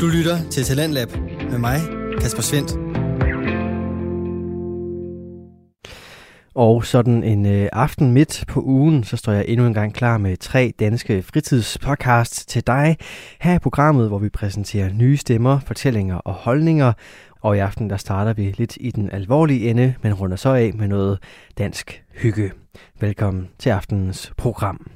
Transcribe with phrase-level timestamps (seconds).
[0.00, 1.08] Du lytter til Talentlab
[1.50, 1.80] med mig,
[2.20, 2.72] Kasper Svendt.
[6.54, 10.18] Og sådan en øh, aften midt på ugen, så står jeg endnu en gang klar
[10.18, 12.96] med tre danske fritidspodcasts til dig.
[13.40, 16.92] Her i programmet, hvor vi præsenterer nye stemmer, fortællinger og holdninger.
[17.40, 20.74] Og i aften, der starter vi lidt i den alvorlige ende, men runder så af
[20.74, 21.18] med noget
[21.58, 22.52] dansk hygge.
[23.00, 24.90] Velkommen til aftenens program.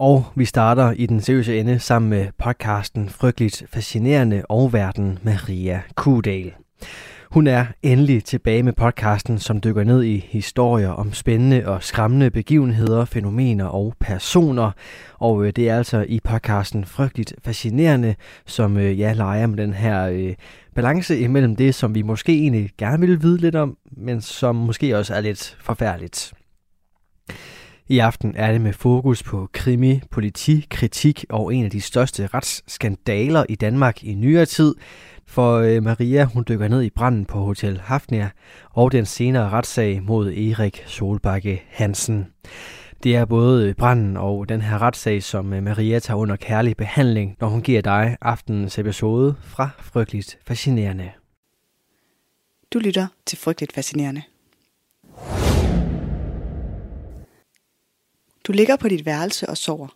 [0.00, 5.82] Og vi starter i den seriøse ende sammen med podcasten Frygteligt Fascinerende og Verden Maria
[5.94, 6.52] Kudal.
[7.30, 12.30] Hun er endelig tilbage med podcasten, som dykker ned i historier om spændende og skræmmende
[12.30, 14.70] begivenheder, fænomener og personer.
[15.18, 18.14] Og øh, det er altså i podcasten Frygteligt Fascinerende,
[18.46, 20.34] som øh, jeg leger med den her øh,
[20.74, 24.98] balance imellem det, som vi måske egentlig gerne vil vide lidt om, men som måske
[24.98, 26.32] også er lidt forfærdeligt.
[27.90, 32.26] I aften er det med fokus på krimi, politi, kritik og en af de største
[32.26, 34.74] retsskandaler i Danmark i nyere tid.
[35.26, 38.30] For øh, Maria, hun dykker ned i branden på Hotel Hafnia
[38.70, 42.26] og den senere retssag mod Erik Solbakke Hansen.
[43.02, 46.76] Det er både øh, branden og den her retssag, som øh, Maria tager under kærlig
[46.76, 51.10] behandling, når hun giver dig aftenens episode fra Frygteligt Fascinerende.
[52.72, 54.22] Du lytter til Frygteligt Fascinerende.
[58.50, 59.86] Du ligger på dit værelse og sover.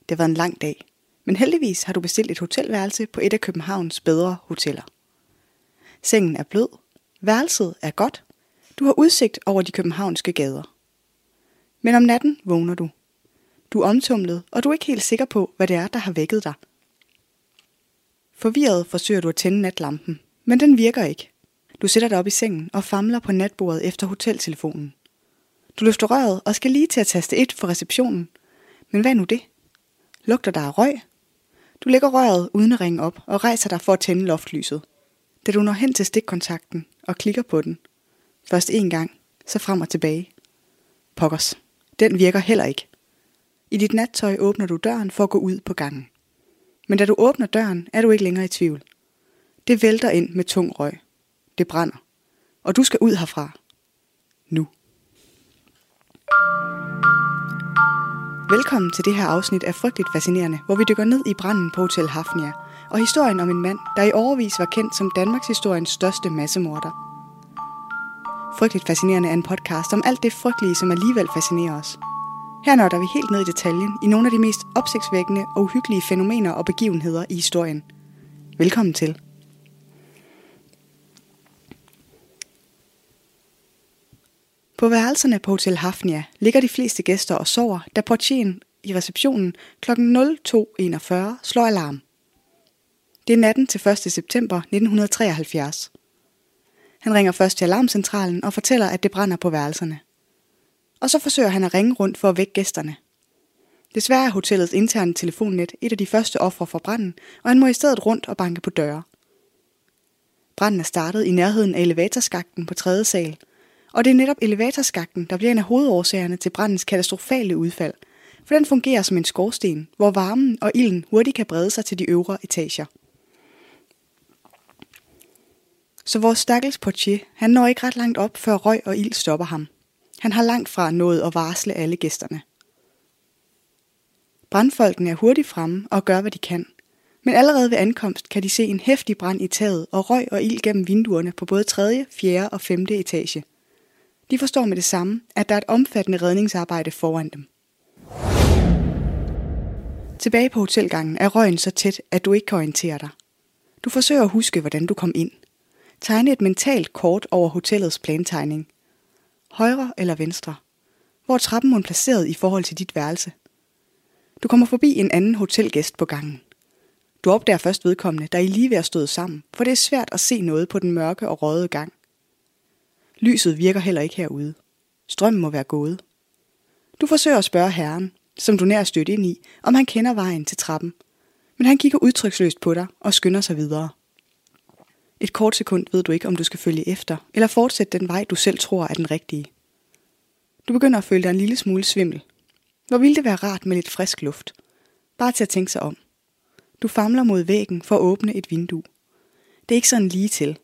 [0.00, 0.84] Det har været en lang dag,
[1.24, 4.82] men heldigvis har du bestilt et hotelværelse på et af Københavns bedre hoteller.
[6.02, 6.68] Sengen er blød,
[7.20, 8.24] værelset er godt,
[8.76, 10.74] du har udsigt over de københavnske gader.
[11.82, 12.90] Men om natten vågner du.
[13.70, 16.12] Du er omtumlet, og du er ikke helt sikker på, hvad det er, der har
[16.12, 16.54] vækket dig.
[18.32, 21.30] Forvirret forsøger du at tænde natlampen, men den virker ikke.
[21.82, 24.94] Du sætter dig op i sengen og famler på natbordet efter hoteltelefonen.
[25.76, 28.28] Du løfter røret og skal lige til at taste 1 for receptionen.
[28.90, 29.40] Men hvad er nu det?
[30.24, 31.00] Lugter der af røg?
[31.80, 34.82] Du lægger røret uden at ringe op og rejser dig for at tænde loftlyset.
[35.46, 37.78] Da du når hen til stikkontakten og klikker på den.
[38.50, 39.10] Først en gang,
[39.46, 40.30] så frem og tilbage.
[41.16, 41.58] Pokkers.
[41.98, 42.88] Den virker heller ikke.
[43.70, 46.08] I dit nattøj åbner du døren for at gå ud på gangen.
[46.88, 48.82] Men da du åbner døren, er du ikke længere i tvivl.
[49.66, 50.98] Det vælter ind med tung røg.
[51.58, 52.02] Det brænder.
[52.64, 53.58] Og du skal ud herfra.
[58.50, 61.80] Velkommen til det her afsnit af Frygteligt Fascinerende, hvor vi dykker ned i branden på
[61.80, 62.52] Hotel Hafnia,
[62.90, 66.90] og historien om en mand, der i overvis var kendt som Danmarks historiens største massemorder.
[68.58, 71.98] Frygteligt Fascinerende er en podcast om alt det frygtelige, som alligevel fascinerer os.
[72.64, 76.02] Her nørder vi helt ned i detaljen i nogle af de mest opsigtsvækkende og uhyggelige
[76.02, 77.82] fænomener og begivenheder i historien.
[78.58, 79.18] Velkommen til.
[84.78, 89.54] På værelserne på Hotel Hafnia ligger de fleste gæster og sover, da portieren i receptionen
[89.80, 89.90] kl.
[89.90, 92.02] 02.41 slår alarm.
[93.26, 93.98] Det er natten til 1.
[93.98, 95.92] september 1973.
[97.00, 100.00] Han ringer først til alarmcentralen og fortæller, at det brænder på værelserne.
[101.00, 102.96] Og så forsøger han at ringe rundt for at vække gæsterne.
[103.94, 107.66] Desværre er hotellets interne telefonnet et af de første ofre for branden, og han må
[107.66, 109.02] i stedet rundt og banke på døre.
[110.56, 113.36] Branden er startet i nærheden af elevatorskakten på tredje sal,
[113.96, 117.94] og det er netop elevatorskakten, der bliver en af hovedårsagerne til brandens katastrofale udfald,
[118.44, 121.98] for den fungerer som en skorsten, hvor varmen og ilden hurtigt kan brede sig til
[121.98, 122.84] de øvre etager.
[126.04, 129.46] Så vores stakkels portier, han når ikke ret langt op, før røg og ild stopper
[129.46, 129.66] ham.
[130.20, 132.40] Han har langt fra nået at varsle alle gæsterne.
[134.50, 136.66] Brandfolkene er hurtigt fremme og gør, hvad de kan.
[137.24, 140.42] Men allerede ved ankomst kan de se en hæftig brand i taget og røg og
[140.42, 142.48] ild gennem vinduerne på både 3., 4.
[142.48, 142.86] og 5.
[142.90, 143.44] etage–
[144.30, 147.48] de forstår med det samme, at der er et omfattende redningsarbejde foran dem.
[150.18, 153.08] Tilbage på hotelgangen er røgen så tæt, at du ikke kan orientere dig.
[153.82, 155.30] Du forsøger at huske, hvordan du kom ind.
[156.00, 158.68] Tegne et mentalt kort over hotellets plantegning.
[159.52, 160.54] Højre eller venstre?
[161.26, 163.32] Hvor er trappen hun placeret i forhold til dit værelse?
[164.42, 166.40] Du kommer forbi en anden hotelgæst på gangen.
[167.24, 170.08] Du opdager først vedkommende, der I lige ved at støde sammen, for det er svært
[170.12, 171.92] at se noget på den mørke og røde gang.
[173.20, 174.54] Lyset virker heller ikke herude.
[175.08, 176.02] Strømmen må være gået.
[177.00, 180.44] Du forsøger at spørge herren, som du nær stødt ind i, om han kender vejen
[180.44, 180.94] til trappen.
[181.56, 183.88] Men han kigger udtryksløst på dig og skynder sig videre.
[185.20, 188.24] Et kort sekund ved du ikke, om du skal følge efter, eller fortsætte den vej,
[188.24, 189.44] du selv tror er den rigtige.
[190.68, 192.22] Du begynder at føle dig en lille smule svimmel.
[192.88, 194.52] Hvor ville det være rart med lidt frisk luft?
[195.18, 195.96] Bare til at tænke sig om.
[196.82, 198.82] Du famler mod væggen for at åbne et vindue.
[199.68, 200.58] Det er ikke sådan lige til.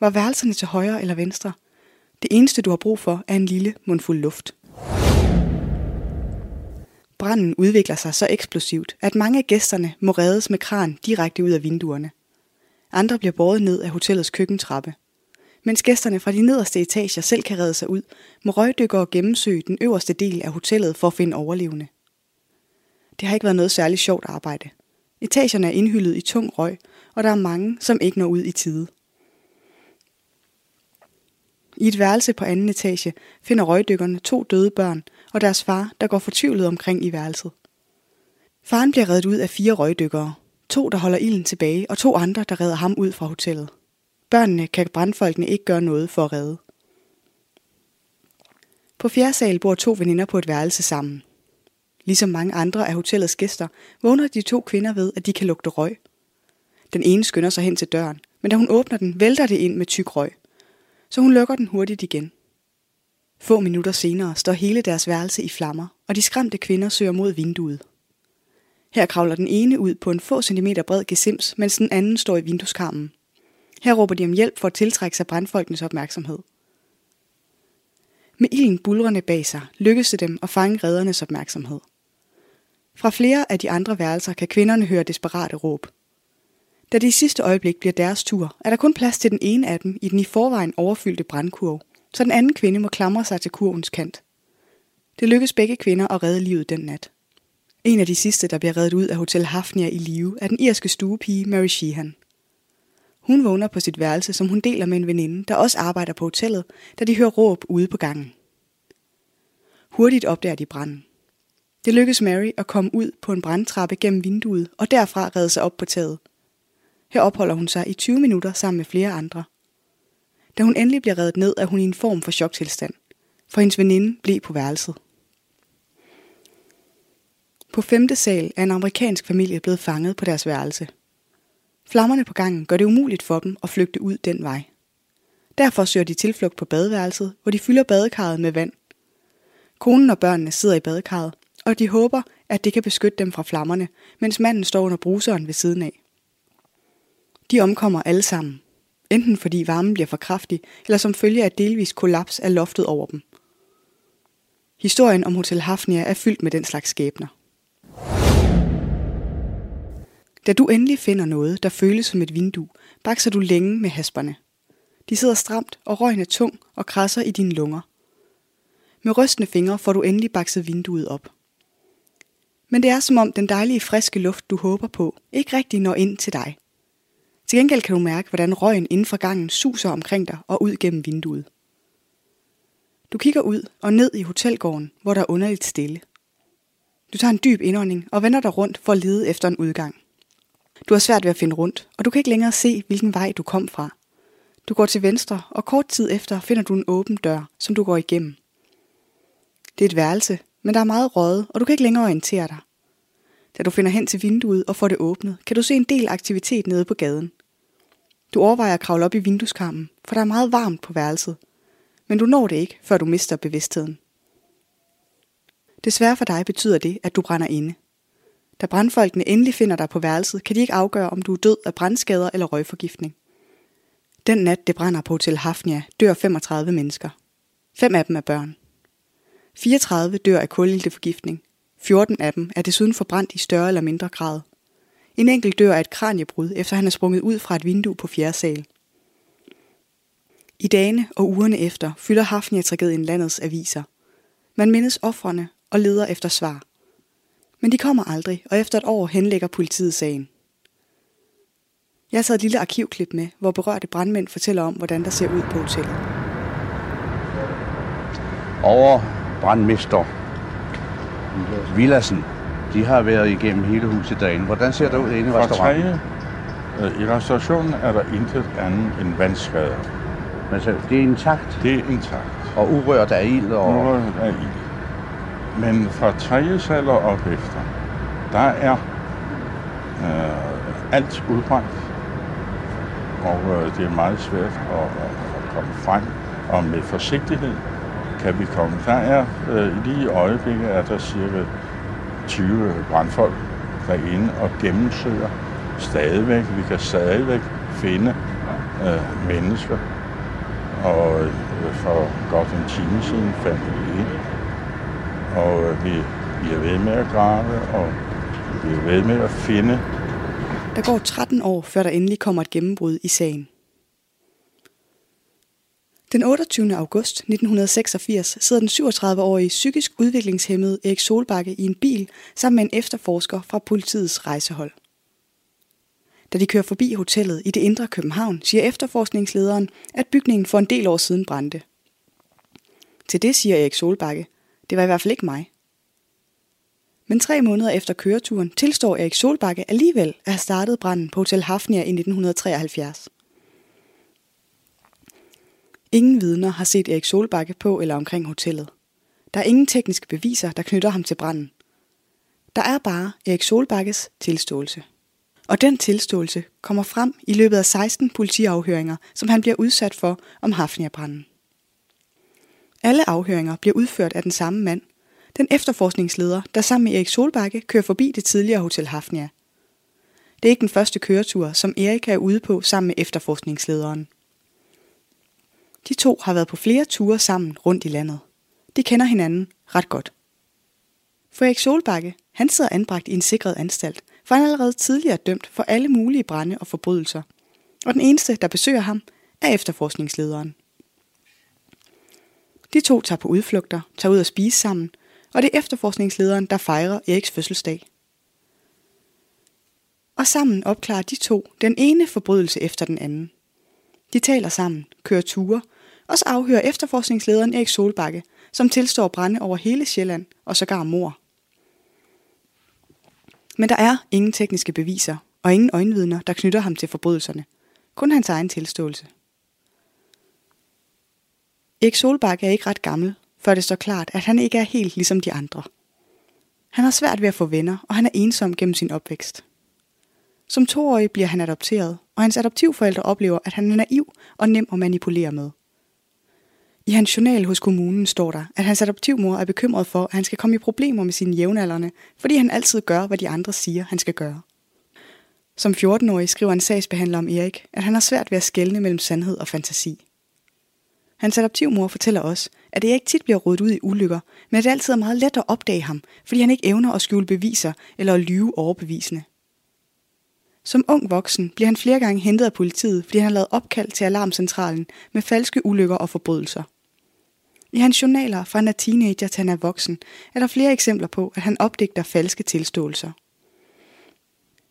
[0.00, 1.52] Var værelserne til højre eller venstre?
[2.22, 4.54] Det eneste, du har brug for, er en lille mundfuld luft.
[7.18, 11.50] Branden udvikler sig så eksplosivt, at mange af gæsterne må reddes med kran direkte ud
[11.50, 12.10] af vinduerne.
[12.92, 14.94] Andre bliver båret ned af hotellets køkkentrappe.
[15.64, 18.02] Mens gæsterne fra de nederste etager selv kan redde sig ud,
[18.44, 21.86] må røgdykkere gennemsøge den øverste del af hotellet for at finde overlevende.
[23.20, 24.70] Det har ikke været noget særligt sjovt arbejde.
[25.20, 26.78] Etagerne er indhyllet i tung røg,
[27.14, 28.86] og der er mange, som ikke når ud i tide.
[31.80, 33.12] I et værelse på anden etage
[33.42, 37.50] finder røgdykkerne to døde børn og deres far, der går fortvivlet omkring i værelset.
[38.64, 40.34] Faren bliver reddet ud af fire røgdykkere.
[40.68, 43.68] To, der holder ilden tilbage, og to andre, der redder ham ud fra hotellet.
[44.30, 46.58] Børnene kan brandfolkene ikke gøre noget for at redde.
[48.98, 51.22] På fjerde sal bor to veninder på et værelse sammen.
[52.04, 53.68] Ligesom mange andre af hotellets gæster,
[54.02, 55.98] vågner de to kvinder ved, at de kan lugte røg.
[56.92, 59.76] Den ene skynder sig hen til døren, men da hun åbner den, vælter det ind
[59.76, 60.39] med tyk røg.
[61.10, 62.32] Så hun lukker den hurtigt igen.
[63.40, 67.32] Få minutter senere står hele deres værelse i flammer, og de skræmte kvinder søger mod
[67.32, 67.82] vinduet.
[68.92, 72.36] Her kravler den ene ud på en få centimeter bred gesims, mens den anden står
[72.36, 73.12] i vindueskarmen.
[73.82, 76.38] Her råber de om hjælp for at tiltrække sig brandfolkenes opmærksomhed.
[78.38, 81.80] Med ilden bulrende bag sig lykkes det dem at fange reddernes opmærksomhed.
[82.96, 85.86] Fra flere af de andre værelser kan kvinderne høre desperate råb.
[86.92, 89.66] Da det i sidste øjeblik bliver deres tur, er der kun plads til den ene
[89.66, 91.80] af dem i den i forvejen overfyldte brandkurv,
[92.14, 94.22] så den anden kvinde må klamre sig til kurvens kant.
[95.20, 97.10] Det lykkes begge kvinder at redde livet den nat.
[97.84, 100.60] En af de sidste, der bliver reddet ud af Hotel Hafnia i live, er den
[100.60, 102.14] irske stuepige Mary Sheehan.
[103.20, 106.24] Hun vågner på sit værelse, som hun deler med en veninde, der også arbejder på
[106.24, 106.64] hotellet,
[106.98, 108.32] da de hører råb ude på gangen.
[109.90, 111.04] Hurtigt opdager de branden.
[111.84, 115.62] Det lykkes Mary at komme ud på en brandtrappe gennem vinduet og derfra redde sig
[115.62, 116.18] op på taget.
[117.10, 119.44] Her opholder hun sig i 20 minutter sammen med flere andre.
[120.58, 122.94] Da hun endelig bliver reddet ned, er hun i en form for choktilstand,
[123.48, 124.94] for hendes veninde blev på værelset.
[127.72, 130.88] På femte sal er en amerikansk familie blevet fanget på deres værelse.
[131.90, 134.62] Flammerne på gangen gør det umuligt for dem at flygte ud den vej.
[135.58, 138.72] Derfor søger de tilflugt på badeværelset, hvor de fylder badekarret med vand.
[139.78, 141.34] Konen og børnene sidder i badekarret,
[141.64, 145.46] og de håber, at det kan beskytte dem fra flammerne, mens manden står under bruseren
[145.46, 145.99] ved siden af.
[147.50, 148.62] De omkommer alle sammen,
[149.10, 153.06] enten fordi varmen bliver for kraftig, eller som følge af delvis kollaps af loftet over
[153.06, 153.22] dem.
[154.80, 157.26] Historien om Hotel Hafnia er fyldt med den slags skæbner.
[160.46, 162.68] Da du endelig finder noget, der føles som et vindue,
[163.04, 164.34] bakser du længe med hasperne.
[165.08, 167.80] De sidder stramt, og røgen er tung og krasser i dine lunger.
[169.02, 171.28] Med rystende fingre får du endelig bakset vinduet op.
[172.68, 175.94] Men det er som om den dejlige friske luft, du håber på, ikke rigtig når
[175.94, 176.56] ind til dig.
[177.50, 180.76] Til gengæld kan du mærke, hvordan røgen inden for gangen suser omkring dig og ud
[180.76, 181.44] gennem vinduet.
[183.12, 186.00] Du kigger ud og ned i hotelgården, hvor der er underligt stille.
[187.12, 189.94] Du tager en dyb indånding og vender dig rundt for at lede efter en udgang.
[190.88, 193.32] Du har svært ved at finde rundt, og du kan ikke længere se, hvilken vej
[193.32, 193.96] du kom fra.
[194.68, 197.84] Du går til venstre, og kort tid efter finder du en åben dør, som du
[197.84, 198.34] går igennem.
[199.78, 202.48] Det er et værelse, men der er meget røget, og du kan ikke længere orientere
[202.48, 202.58] dig.
[203.58, 206.08] Da du finder hen til vinduet og får det åbnet, kan du se en del
[206.08, 207.32] aktivitet nede på gaden.
[208.34, 211.36] Du overvejer at kravle op i vindueskarmen, for der er meget varmt på værelset.
[212.08, 213.98] Men du når det ikke, før du mister bevidstheden.
[215.84, 217.74] Desværre for dig betyder det, at du brænder inde.
[218.60, 221.56] Da brandfolkene endelig finder dig på værelset, kan de ikke afgøre, om du er død
[221.66, 223.14] af brandskader eller røgforgiftning.
[224.26, 227.08] Den nat, det brænder på Hotel Hafnia, dør 35 mennesker.
[227.76, 228.56] Fem af dem er børn.
[229.56, 231.42] 34 dør af kulilteforgiftning.
[231.78, 234.40] 14 af dem er desuden forbrændt i større eller mindre grad.
[235.20, 238.06] En enkelt dør af et kraniebrud, efter han er sprunget ud fra et vindue på
[238.06, 238.66] fjerde sal.
[240.58, 243.82] I dagene og ugerne efter fylder Hafnia-tragedien landets aviser.
[244.56, 246.62] Man mindes offrene og leder efter svar.
[247.60, 250.28] Men de kommer aldrig, og efter et år henlægger politiet sagen.
[252.12, 255.42] Jeg sad et lille arkivklip med, hvor berørte brandmænd fortæller om, hvordan der ser ud
[255.42, 255.96] på hotellet.
[258.64, 259.00] Over
[259.40, 260.04] brandmester
[261.76, 262.18] Villassen,
[262.72, 264.44] de har været igennem hele huset dagen.
[264.44, 265.82] Hvordan ser det ud inde i restauranten?
[265.82, 266.00] tredje,
[266.94, 269.82] øh, i restaurationen er der intet andet end vandskader.
[270.50, 272.52] Men så, det er intakt Det er intakt.
[272.54, 273.52] og urørt af ild.
[273.52, 273.88] Og, Nu
[274.20, 274.56] er i.
[275.52, 277.64] Men fra tredje sal og op efter,
[278.32, 278.76] der er
[280.00, 281.92] øh, alt udbrændt.
[283.20, 286.12] Og øh, det er meget svært at, at, at komme frem.
[286.48, 287.58] Og med forsigtighed
[288.18, 288.80] kan vi komme.
[288.84, 291.44] Der er øh, lige i øjeblikket er der cirka
[292.30, 293.34] 20 brandfolk
[293.86, 295.30] derinde og gennemsøger
[295.78, 296.44] stadigvæk.
[296.56, 297.40] Vi kan stadigvæk
[297.74, 298.14] finde
[298.86, 299.78] øh, mennesker.
[300.84, 301.32] Og øh,
[301.72, 301.98] for
[302.30, 304.06] godt en time siden fandt vi det.
[305.36, 305.92] Og øh, vi
[306.44, 307.86] Vi er ved med at grave, og
[308.64, 309.80] vi er ved med at finde.
[310.76, 313.48] Der går 13 år, før der endelig kommer et gennembrud i sagen.
[316.12, 316.76] Den 28.
[316.76, 322.78] august 1986 sidder den 37-årige psykisk udviklingshemmede Erik Solbakke i en bil sammen med en
[322.78, 324.70] efterforsker fra politiets rejsehold.
[326.32, 330.64] Da de kører forbi hotellet i det indre København, siger efterforskningslederen, at bygningen for en
[330.64, 331.62] del år siden brændte.
[333.08, 334.26] Til det siger Erik Solbakke,
[334.70, 335.50] det var i hvert fald ikke mig.
[337.06, 341.42] Men tre måneder efter køreturen tilstår Erik Solbakke alligevel at have startet branden på Hotel
[341.42, 343.08] Hafnia i 1973.
[345.92, 348.68] Ingen vidner har set Erik Solbakke på eller omkring hotellet.
[349.34, 351.50] Der er ingen tekniske beviser, der knytter ham til branden.
[352.56, 354.82] Der er bare Erik Solbakkes tilståelse.
[355.48, 360.18] Og den tilståelse kommer frem i løbet af 16 politiafhøringer, som han bliver udsat for
[360.42, 361.26] om Hafnia-branden.
[362.82, 364.80] Alle afhøringer bliver udført af den samme mand,
[365.36, 369.28] den efterforskningsleder, der sammen med Erik Solbakke kører forbi det tidligere Hotel Hafnia.
[370.42, 374.08] Det er ikke den første køretur, som Erik er ude på sammen med efterforskningslederen.
[375.88, 378.18] De to har været på flere ture sammen rundt i landet.
[378.76, 380.12] De kender hinanden ret godt.
[381.32, 385.16] For Erik Solbakke, han sidder anbragt i en sikret anstalt, for han er allerede tidligere
[385.16, 387.22] dømt for alle mulige brænde og forbrydelser.
[387.86, 389.02] Og den eneste, der besøger ham,
[389.40, 390.54] er efterforskningslederen.
[392.72, 394.90] De to tager på udflugter, tager ud og spise sammen,
[395.34, 397.86] og det er efterforskningslederen, der fejrer Eriks fødselsdag.
[400.16, 403.30] Og sammen opklarer de to den ene forbrydelse efter den anden.
[404.12, 405.62] De taler sammen, kører ture,
[406.06, 411.18] og så afhører efterforskningslederen Erik Solbakke, som tilstår brænde over hele Sjælland og sågar mor.
[413.58, 417.44] Men der er ingen tekniske beviser og ingen øjenvidner, der knytter ham til forbrydelserne.
[417.94, 419.06] Kun hans egen tilståelse.
[421.82, 424.96] Erik Solbakke er ikke ret gammel, før det står klart, at han ikke er helt
[424.96, 425.62] ligesom de andre.
[426.70, 429.44] Han har svært ved at få venner, og han er ensom gennem sin opvækst.
[430.50, 434.68] Som toårig bliver han adopteret, og hans adoptivforældre oplever, at han er naiv og nem
[434.72, 435.50] at manipulere med.
[436.86, 440.24] I hans journal hos kommunen står der, at hans adoptivmor er bekymret for, at han
[440.24, 443.84] skal komme i problemer med sine jævnaldrende, fordi han altid gør, hvad de andre siger,
[443.84, 444.40] han skal gøre.
[445.56, 448.98] Som 14-årig skriver en sagsbehandler om Erik, at han har svært ved at skelne mellem
[448.98, 450.06] sandhed og fantasi.
[451.16, 454.70] Hans adoptivmor fortæller os, at Erik tit bliver rodet ud i ulykker, men at det
[454.70, 458.14] altid er meget let at opdage ham, fordi han ikke evner at skjule beviser eller
[458.14, 459.22] at lyve overbevisende.
[460.64, 463.90] Som ung voksen bliver han flere gange hentet af politiet, fordi han har lavet opkald
[463.90, 466.62] til alarmcentralen med falske ulykker og forbrydelser.
[467.72, 469.98] I hans journaler fra han er teenager til han er voksen,
[470.34, 473.12] er der flere eksempler på, at han opdigter falske tilståelser.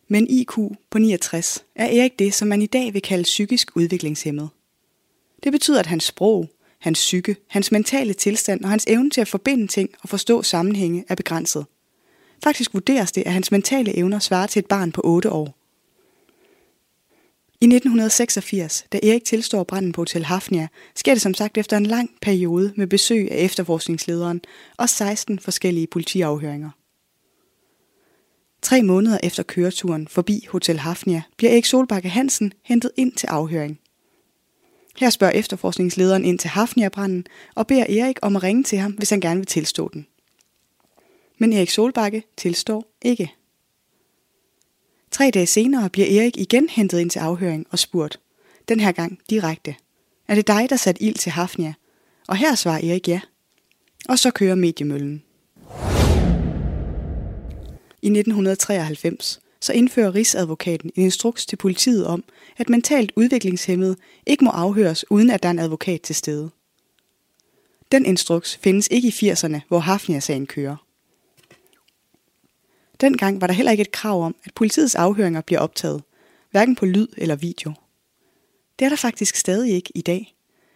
[0.08, 0.52] Men IQ
[0.90, 4.48] på 69 er Erik det, som man i dag vil kalde psykisk udviklingshemmet.
[5.42, 9.28] Det betyder, at hans sprog, hans psyke, hans mentale tilstand og hans evne til at
[9.28, 11.66] forbinde ting og forstå sammenhænge er begrænset.
[12.44, 15.59] Faktisk vurderes det, at hans mentale evner svarer til et barn på 8 år.
[17.62, 21.86] I 1986, da Erik tilstår branden på Hotel Hafnia, sker det som sagt efter en
[21.86, 24.40] lang periode med besøg af efterforskningslederen
[24.76, 26.70] og 16 forskellige politiafhøringer.
[28.62, 33.80] Tre måneder efter køreturen forbi Hotel Hafnia bliver Erik Solbakke Hansen hentet ind til afhøring.
[34.96, 39.10] Her spørger efterforskningslederen ind til Hafnia-branden og beder Erik om at ringe til ham, hvis
[39.10, 40.06] han gerne vil tilstå den.
[41.38, 43.34] Men Erik Solbakke tilstår ikke.
[45.10, 48.20] Tre dage senere bliver Erik igen hentet ind til afhøring og spurgt.
[48.68, 49.74] Den her gang direkte.
[50.28, 51.74] Er det dig, der satte ild til Hafnia?
[52.28, 53.20] Og her svarer Erik ja.
[54.08, 55.22] Og så kører mediemøllen.
[58.02, 62.24] I 1993 så indfører Rigsadvokaten en instruks til politiet om,
[62.56, 66.50] at mentalt udviklingshemmede ikke må afhøres, uden at der er en advokat til stede.
[67.92, 70.76] Den instruks findes ikke i 80'erne, hvor Hafnia-sagen kører.
[73.00, 76.02] Dengang var der heller ikke et krav om, at politiets afhøringer bliver optaget,
[76.50, 77.72] hverken på lyd eller video.
[78.78, 80.34] Det er der faktisk stadig ikke i dag,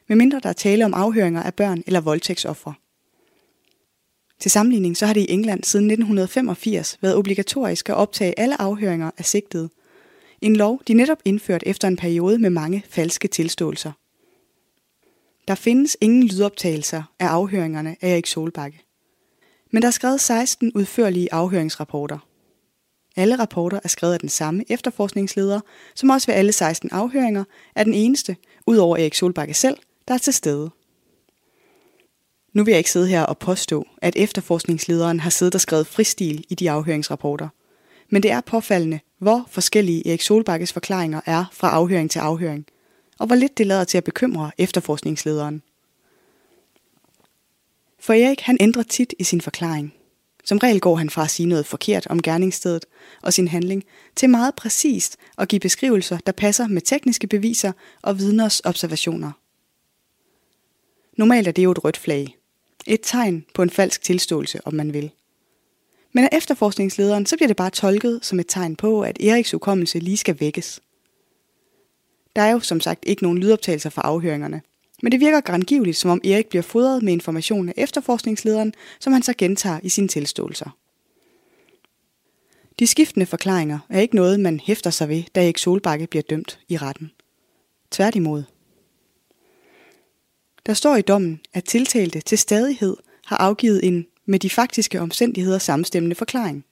[0.09, 2.75] medmindre der er tale om afhøringer af børn eller voldtægtsoffre.
[4.39, 9.11] Til sammenligning så har det i England siden 1985 været obligatorisk at optage alle afhøringer
[9.19, 9.69] af sigtede.
[10.41, 13.93] En lov, de netop indført efter en periode med mange falske tilståelser.
[15.49, 18.84] Der findes ingen lydoptagelser af afhøringerne af Erik Solbakke.
[19.75, 22.19] Men der er skrevet 16 udførlige afhøringsrapporter.
[23.17, 25.61] Alle rapporter er skrevet af den samme efterforskningsleder,
[25.95, 29.77] som også ved alle 16 afhøringer er den eneste, udover Erik Solbakke selv,
[30.09, 30.71] der er til stede.
[32.53, 36.45] Nu vil jeg ikke sidde her og påstå, at efterforskningslederen har siddet og skrevet fristil
[36.49, 37.49] i de afhøringsrapporter.
[38.11, 42.67] Men det er påfaldende, hvor forskellige Erik Solbakkes forklaringer er fra afhøring til afhøring,
[43.19, 45.63] og hvor lidt det lader til at bekymre efterforskningslederen.
[48.05, 49.95] For Erik han ændrer tit i sin forklaring.
[50.45, 52.87] Som regel går han fra at sige noget forkert om gerningsstedet
[53.23, 53.85] og sin handling,
[54.17, 59.33] til meget præcist at give beskrivelser, der passer med tekniske beviser og vidners observationer.
[61.17, 62.37] Normalt er det jo et rødt flag.
[62.87, 65.11] Et tegn på en falsk tilståelse, om man vil.
[66.13, 69.99] Men af efterforskningslederen, så bliver det bare tolket som et tegn på, at Eriks hukommelse
[69.99, 70.81] lige skal vækkes.
[72.37, 74.63] Der er jo som sagt ikke nogen lydoptagelser fra afhøringerne,
[75.05, 79.23] men det virker grangiveligt, som om Erik bliver fodret med information af efterforskningslederen, som han
[79.23, 80.77] så gentager i sine tilståelser.
[82.79, 86.59] De skiftende forklaringer er ikke noget, man hæfter sig ved, da Erik Solbakke bliver dømt
[86.69, 87.11] i retten.
[87.91, 88.43] Tværtimod.
[90.67, 92.97] Der står i dommen, at tiltalte til stadighed
[93.27, 96.65] har afgivet en med de faktiske omstændigheder samstemmende forklaring.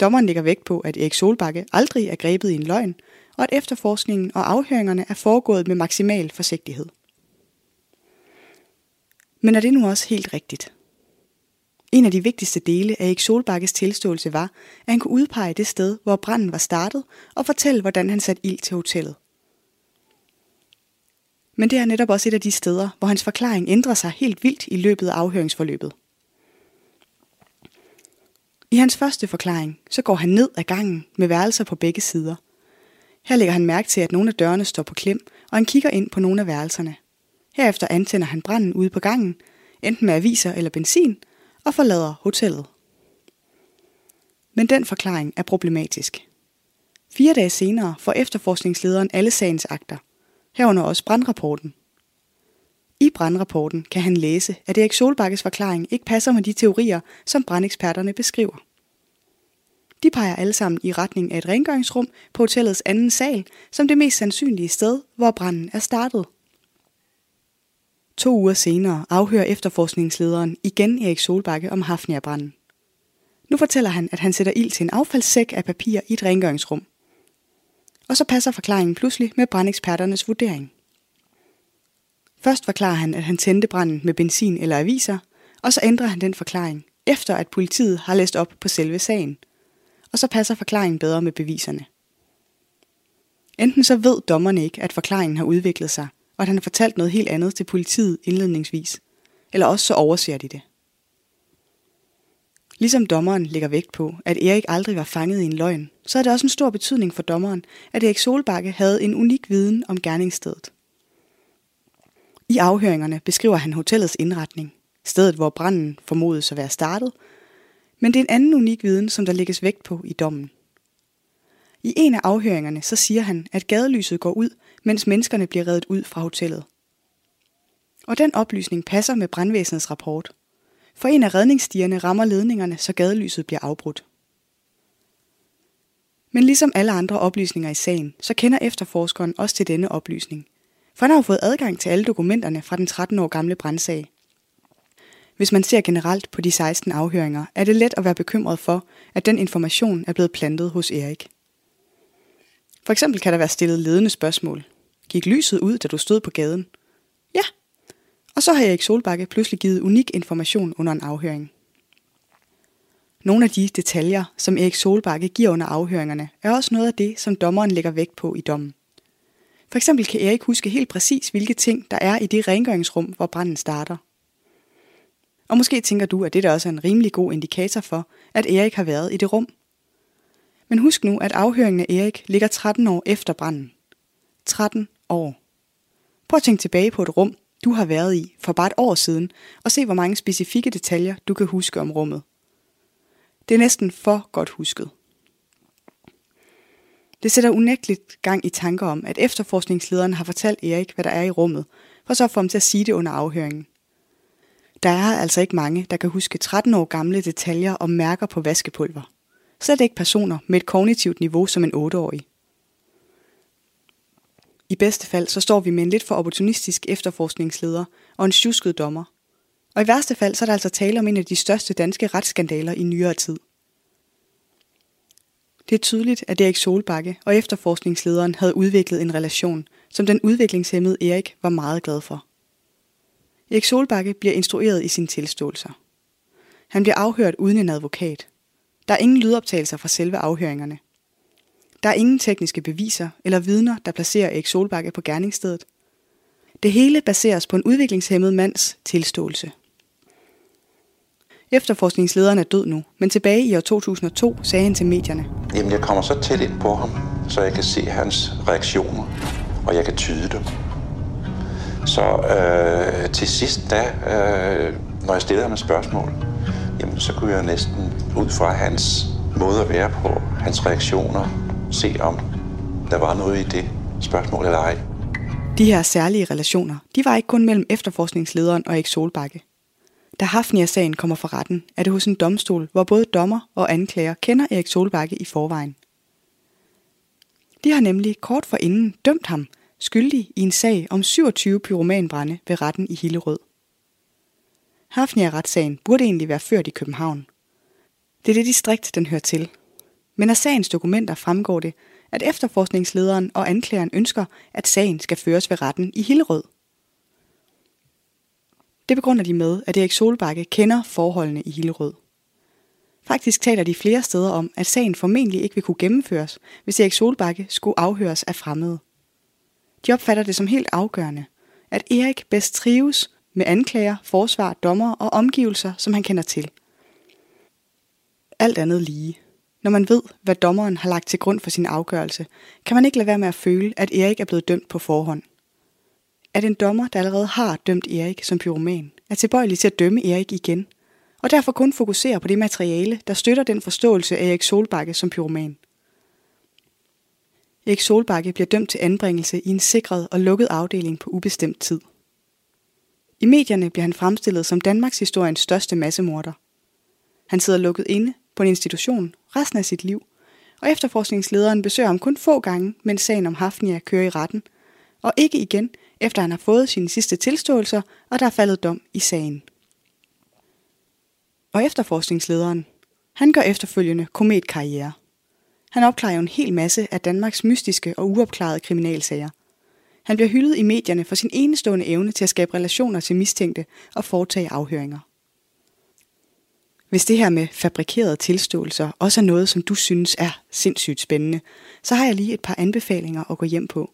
[0.00, 2.94] Dommeren lægger vægt på, at Erik Solbakke aldrig er grebet i en løgn,
[3.36, 6.86] og at efterforskningen og afhøringerne er foregået med maksimal forsigtighed.
[9.44, 10.72] Men er det nu også helt rigtigt?
[11.92, 14.42] En af de vigtigste dele af Erik Solbakkes tilståelse var,
[14.86, 18.46] at han kunne udpege det sted, hvor branden var startet, og fortælle, hvordan han satte
[18.46, 19.14] ild til hotellet.
[21.56, 24.42] Men det er netop også et af de steder, hvor hans forklaring ændrer sig helt
[24.42, 25.92] vildt i løbet af afhøringsforløbet.
[28.70, 32.34] I hans første forklaring, så går han ned ad gangen med værelser på begge sider.
[33.22, 35.90] Her lægger han mærke til, at nogle af dørene står på klem, og han kigger
[35.90, 36.96] ind på nogle af værelserne.
[37.54, 39.36] Herefter antænder han branden ude på gangen,
[39.82, 41.16] enten med aviser eller benzin,
[41.64, 42.66] og forlader hotellet.
[44.54, 46.28] Men den forklaring er problematisk.
[47.12, 49.96] Fire dage senere får efterforskningslederen alle sagens akter,
[50.54, 51.74] herunder også brandrapporten.
[53.00, 57.44] I brandrapporten kan han læse, at Erik Solbakkes forklaring ikke passer med de teorier, som
[57.44, 58.62] brandeksperterne beskriver.
[60.02, 63.98] De peger alle sammen i retning af et rengøringsrum på hotellets anden sal, som det
[63.98, 66.24] mest sandsynlige sted, hvor branden er startet.
[68.16, 72.54] To uger senere afhører efterforskningslederen igen Erik Solbakke om Hafnia-branden.
[73.50, 76.86] Nu fortæller han, at han sætter ild til en affaldssæk af papir i et rengøringsrum.
[78.08, 80.72] Og så passer forklaringen pludselig med brandeksperternes vurdering.
[82.40, 85.18] Først forklarer han, at han tændte branden med benzin eller aviser,
[85.62, 89.38] og så ændrer han den forklaring, efter at politiet har læst op på selve sagen.
[90.12, 91.84] Og så passer forklaringen bedre med beviserne.
[93.58, 96.96] Enten så ved dommerne ikke, at forklaringen har udviklet sig, og at han har fortalt
[96.96, 99.00] noget helt andet til politiet indledningsvis,
[99.52, 100.60] eller også så overser de det.
[102.78, 106.22] Ligesom dommeren lægger vægt på, at Erik aldrig var fanget i en løgn, så er
[106.22, 110.00] det også en stor betydning for dommeren, at Erik Solbakke havde en unik viden om
[110.00, 110.72] gerningsstedet.
[112.48, 117.12] I afhøringerne beskriver han hotellets indretning, stedet hvor branden formodes at være startet,
[118.00, 120.50] men det er en anden unik viden, som der lægges vægt på i dommen.
[121.82, 124.48] I en af afhøringerne så siger han, at gadelyset går ud,
[124.84, 126.64] mens menneskerne bliver reddet ud fra hotellet.
[128.06, 130.32] Og den oplysning passer med brandvæsenets rapport.
[130.94, 134.04] For en af redningsstierne rammer ledningerne, så gadelyset bliver afbrudt.
[136.32, 140.46] Men ligesom alle andre oplysninger i sagen, så kender efterforskeren også til denne oplysning.
[140.94, 144.10] For han har jo fået adgang til alle dokumenterne fra den 13 år gamle brandsag.
[145.36, 148.86] Hvis man ser generelt på de 16 afhøringer, er det let at være bekymret for,
[149.14, 151.28] at den information er blevet plantet hos Erik.
[152.86, 154.64] For eksempel kan der være stillet ledende spørgsmål.
[155.08, 156.66] Gik lyset ud, da du stod på gaden?
[157.34, 157.42] Ja.
[158.36, 161.50] Og så har Erik Solbakke pludselig givet unik information under en afhøring.
[163.24, 167.20] Nogle af de detaljer, som Erik Solbakke giver under afhøringerne, er også noget af det,
[167.20, 168.74] som dommeren lægger vægt på i dommen.
[169.72, 173.26] For eksempel kan Erik huske helt præcis, hvilke ting, der er i det rengøringsrum, hvor
[173.26, 173.96] branden starter.
[175.48, 178.46] Og måske tænker du, at det der også er en rimelig god indikator for, at
[178.46, 179.48] Erik har været i det rum.
[180.68, 183.72] Men husk nu, at afhøringen af Erik ligger 13 år efter branden.
[184.46, 185.34] 13 år.
[186.28, 188.94] Prøv at tænke tilbage på et rum, du har været i for bare et år
[188.94, 189.30] siden,
[189.64, 192.22] og se hvor mange specifikke detaljer, du kan huske om rummet.
[193.48, 194.90] Det er næsten for godt husket.
[197.22, 201.22] Det sætter unægteligt gang i tanker om, at efterforskningslederen har fortalt Erik, hvad der er
[201.22, 201.64] i rummet,
[202.06, 203.66] for så at få ham til at sige det under afhøringen.
[204.82, 208.40] Der er altså ikke mange, der kan huske 13 år gamle detaljer om mærker på
[208.40, 209.10] vaskepulver.
[209.60, 212.20] Slet ikke personer med et kognitivt niveau som en 8-årig.
[214.74, 217.84] I bedste fald så står vi med en lidt for opportunistisk efterforskningsleder
[218.16, 219.04] og en tjusket dommer.
[219.74, 222.06] Og i værste fald så er der altså tale om en af de største danske
[222.06, 223.36] retsskandaler i nyere tid.
[225.68, 231.10] Det er tydeligt, at Erik Solbakke og efterforskningslederen havde udviklet en relation, som den udviklingshemmede
[231.10, 232.26] Erik var meget glad for.
[233.50, 235.80] Erik Solbakke bliver instrueret i sine tilståelser.
[236.68, 238.28] Han bliver afhørt uden en advokat.
[238.88, 240.78] Der er ingen lydoptagelser fra selve afhøringerne.
[241.84, 245.64] Der er ingen tekniske beviser eller vidner, der placerer Erik Solbakke på gerningsstedet.
[246.62, 249.50] Det hele baseres på en udviklingshemmet mands tilståelse.
[251.50, 255.26] Efterforskningslederen er død nu, men tilbage i år 2002 sagde han til medierne.
[255.54, 256.90] Jamen, jeg kommer så tæt ind på ham,
[257.28, 259.04] så jeg kan se hans reaktioner,
[259.66, 260.42] og jeg kan tyde dem.
[261.86, 264.74] Så øh, til sidst da, øh,
[265.06, 266.12] når jeg stillede ham et spørgsmål,
[266.80, 271.43] jamen, så kunne jeg næsten ud fra hans måde at være på, hans reaktioner,
[271.74, 272.18] se om
[272.90, 274.78] der var noget i det spørgsmål eller ej.
[275.58, 279.42] De her særlige relationer, de var ikke kun mellem efterforskningslederen og Erik Solbakke.
[280.20, 284.14] Da Hafnia-sagen kommer for retten, er det hos en domstol, hvor både dommer og anklager
[284.14, 285.76] kender Erik Solbakke i forvejen.
[287.64, 289.46] De har nemlig kort forinden dømt ham
[289.78, 293.38] skyldig i en sag om 27 pyromanbrænde ved retten i Hillerød.
[294.88, 297.26] Hafnia-retssagen burde egentlig være ført i København.
[298.26, 299.48] Det er det distrikt, den hører til.
[300.16, 301.74] Men af sagens dokumenter fremgår det,
[302.12, 304.24] at efterforskningslederen og anklageren ønsker,
[304.54, 306.42] at sagen skal føres ved retten i Hillerød.
[308.88, 311.94] Det begrunder de med, at Erik Solbakke kender forholdene i Hillerød.
[313.02, 316.92] Faktisk taler de flere steder om, at sagen formentlig ikke vil kunne gennemføres, hvis Erik
[316.92, 318.78] Solbakke skulle afhøres af fremmede.
[319.86, 321.24] De opfatter det som helt afgørende,
[321.70, 326.50] at Erik bedst trives med anklager, forsvar, dommer og omgivelser, som han kender til.
[328.38, 329.18] Alt andet lige.
[329.64, 332.26] Når man ved, hvad dommeren har lagt til grund for sin afgørelse,
[332.66, 335.22] kan man ikke lade være med at føle, at Erik er blevet dømt på forhånd.
[336.34, 340.06] At en dommer, der allerede har dømt Erik som pyroman, er tilbøjelig til at dømme
[340.06, 340.66] Erik igen,
[341.22, 345.10] og derfor kun fokuserer på det materiale, der støtter den forståelse af Erik Solbakke som
[345.10, 345.56] pyroman.
[347.66, 351.80] Erik Solbakke bliver dømt til anbringelse i en sikret og lukket afdeling på ubestemt tid.
[353.20, 356.32] I medierne bliver han fremstillet som Danmarks historiens største massemorder.
[357.28, 360.02] Han sidder lukket inde på en institution resten af sit liv,
[360.62, 364.42] og efterforskningslederen besøger ham kun få gange, mens sagen om Hafnia kører i retten,
[365.02, 365.70] og ikke igen,
[366.00, 369.42] efter han har fået sine sidste tilståelser, og der er faldet dom i sagen.
[371.52, 372.66] Og efterforskningslederen,
[373.12, 374.92] han gør efterfølgende kometkarriere.
[375.70, 379.28] Han opklarer jo en hel masse af Danmarks mystiske og uopklarede kriminalsager.
[380.04, 383.66] Han bliver hyldet i medierne for sin enestående evne til at skabe relationer til mistænkte
[383.94, 384.98] og foretage afhøringer.
[386.94, 391.40] Hvis det her med fabrikerede tilståelser også er noget, som du synes er sindssygt spændende,
[391.82, 393.90] så har jeg lige et par anbefalinger at gå hjem på.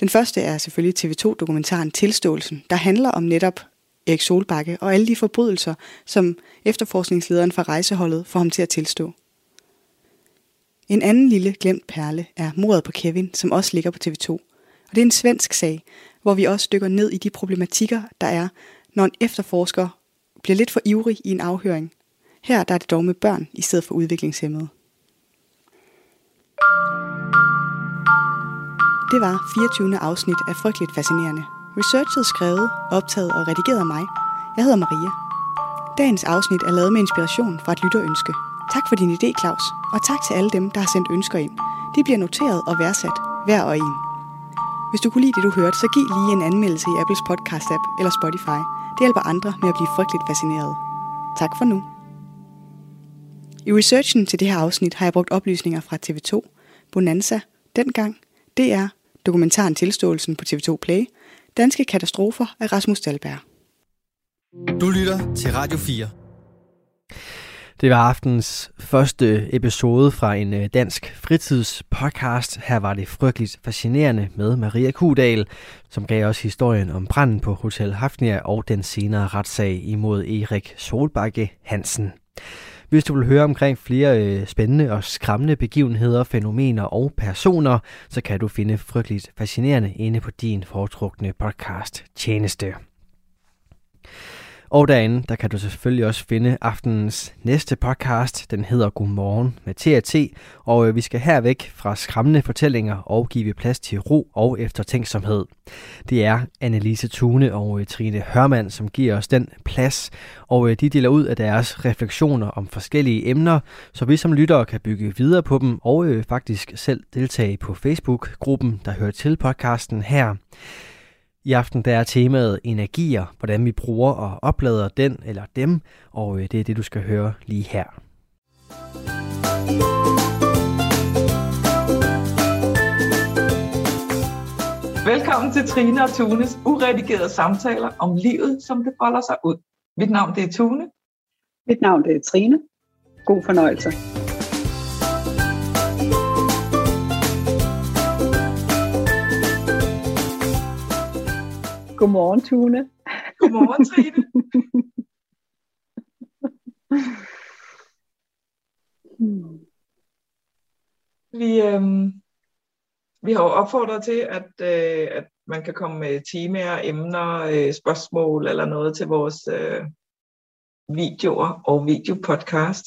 [0.00, 3.60] Den første er selvfølgelig TV2-dokumentaren Tilståelsen, der handler om netop
[4.06, 5.74] Erik Solbakke og alle de forbrydelser,
[6.06, 9.12] som efterforskningslederen fra rejseholdet får ham til at tilstå.
[10.88, 14.30] En anden lille glemt perle er mordet på Kevin, som også ligger på TV2.
[14.30, 14.40] Og
[14.90, 15.82] det er en svensk sag,
[16.22, 18.48] hvor vi også dykker ned i de problematikker, der er,
[18.94, 19.95] når en efterforsker
[20.46, 21.86] bliver lidt for ivrig i en afhøring.
[22.48, 24.68] Her der er det dog med børn i stedet for udviklingshemmede.
[29.12, 29.98] Det var 24.
[30.08, 31.44] afsnit af Frygteligt Fascinerende.
[31.78, 32.66] Researchet skrevet,
[32.98, 34.04] optaget og redigeret af mig.
[34.56, 35.10] Jeg hedder Maria.
[35.98, 38.32] Dagens afsnit er lavet med inspiration fra et lytterønske.
[38.74, 41.54] Tak for din idé, Claus, og tak til alle dem, der har sendt ønsker ind.
[41.94, 43.94] De bliver noteret og værdsat, hver og en.
[44.90, 47.84] Hvis du kunne lide det, du hørte, så giv lige en anmeldelse i Apples podcast-app
[47.98, 48.60] eller Spotify.
[48.96, 50.76] Det hjælper andre med at blive frygteligt fascineret.
[51.38, 51.78] Tak for nu.
[53.66, 56.40] I researchen til det her afsnit har jeg brugt oplysninger fra TV2,
[56.92, 57.40] Bonanza,
[57.76, 58.16] Dengang,
[58.58, 58.86] DR,
[59.26, 61.04] dokumentaren Tilståelsen på TV2 Play,
[61.56, 63.38] Danske Katastrofer af Rasmus Dahlberg.
[64.80, 66.25] Du lytter til Radio 4.
[67.80, 72.60] Det var aftens første episode fra en øh, dansk fritidspodcast.
[72.64, 75.46] Her var det frygteligt fascinerende med Maria Kudal,
[75.90, 80.74] som gav os historien om branden på Hotel Hafnia og den senere retssag imod Erik
[80.76, 82.12] Solbakke Hansen.
[82.88, 88.20] Hvis du vil høre omkring flere øh, spændende og skræmmende begivenheder, fænomener og personer, så
[88.20, 92.85] kan du finde frygteligt fascinerende inde på din foretrukne podcast tjeneste.
[94.70, 98.50] Og derinde, der kan du selvfølgelig også finde aftenens næste podcast.
[98.50, 100.14] Den hedder Godmorgen med TAT,
[100.64, 105.44] og øh, vi skal hervæk fra skræmmende fortællinger og give plads til ro og eftertænksomhed.
[106.08, 110.10] Det er Annelise Tune og øh, Trine Hørmand, som giver os den plads,
[110.48, 113.60] og øh, de deler ud af deres refleksioner om forskellige emner,
[113.92, 118.80] så vi som lyttere kan bygge videre på dem og faktisk selv deltage på Facebook-gruppen,
[118.84, 120.34] der hører til podcasten her.
[121.46, 125.80] I aften der er temaet energier, hvordan vi bruger og oplader den eller dem,
[126.12, 127.84] og øh, det er det, du skal høre lige her.
[135.08, 139.56] Velkommen til Trine og Tunes uredigerede samtaler om livet, som det folder sig ud.
[139.96, 140.90] Mit navn det er Tune.
[141.66, 142.58] Mit navn det er Trine.
[143.26, 143.92] God fornøjelse.
[151.96, 152.90] Godmorgen, Tune.
[153.38, 154.22] Godmorgen, Trine.
[159.18, 159.60] Hmm.
[161.32, 161.82] Vi, øh,
[163.22, 167.74] vi har jo opfordret til, at, øh, at man kan komme med temaer, emner, øh,
[167.74, 169.84] spørgsmål eller noget til vores øh,
[170.88, 172.86] videoer og videopodcast.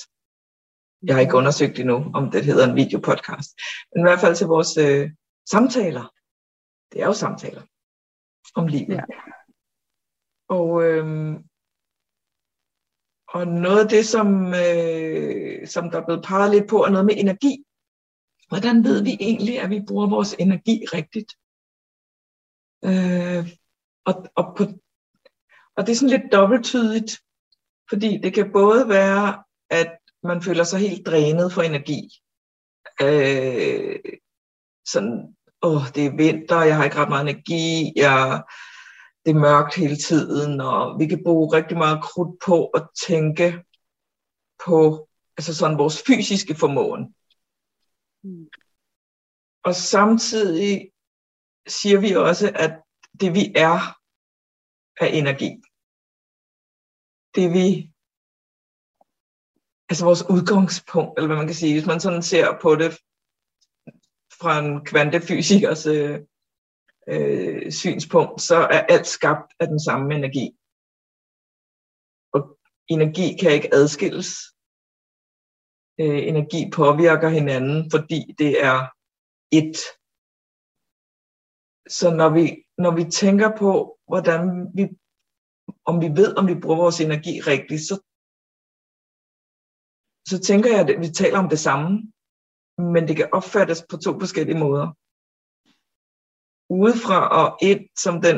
[1.03, 3.49] Jeg har ikke undersøgt endnu, om det hedder en videopodcast.
[3.91, 5.11] Men i hvert fald til vores øh,
[5.49, 6.13] samtaler.
[6.93, 7.61] Det er jo samtaler
[8.55, 8.95] om livet.
[8.95, 9.03] Ja.
[10.49, 11.35] Og, øh,
[13.27, 17.05] og noget af det, som, øh, som der er blevet peget lidt på, er noget
[17.05, 17.63] med energi.
[18.47, 21.31] Hvordan ved vi egentlig, at vi bruger vores energi rigtigt?
[22.89, 23.43] Øh,
[24.05, 24.63] og, og, på,
[25.75, 27.11] og det er sådan lidt dobbelttydigt,
[27.89, 32.01] fordi det kan både være, at man føler sig helt drænet for energi.
[33.01, 33.99] Øh,
[34.85, 38.43] sådan, åh, det er vinter, jeg har ikke ret meget energi, jeg,
[39.25, 43.63] det er mørkt hele tiden, og vi kan bruge rigtig meget krudt på at tænke
[44.65, 47.15] på altså sådan vores fysiske formåen.
[48.23, 48.49] Mm.
[49.63, 50.91] Og samtidig
[51.67, 52.73] siger vi også, at
[53.21, 53.79] det vi er,
[55.03, 55.51] er energi.
[57.35, 57.91] Det vi,
[59.89, 62.97] altså vores udgangspunkt, eller hvad man kan sige, hvis man sådan ser på det
[64.41, 66.19] fra en kvantefysikers øh,
[67.07, 70.45] øh, synspunkt, så er alt skabt af den samme energi.
[72.33, 72.41] Og
[72.87, 74.29] energi kan ikke adskilles.
[76.01, 78.77] Øh, energi påvirker hinanden, fordi det er
[79.51, 79.77] et.
[81.97, 82.45] Så når vi,
[82.77, 83.71] når vi tænker på,
[84.07, 84.41] hvordan
[84.77, 84.83] vi,
[85.85, 87.95] om vi ved, om vi bruger vores energi rigtigt, så,
[90.29, 91.89] så tænker jeg, at vi taler om det samme,
[92.93, 94.87] men det kan opfattes på to forskellige måder
[96.69, 98.37] udefra og ind som den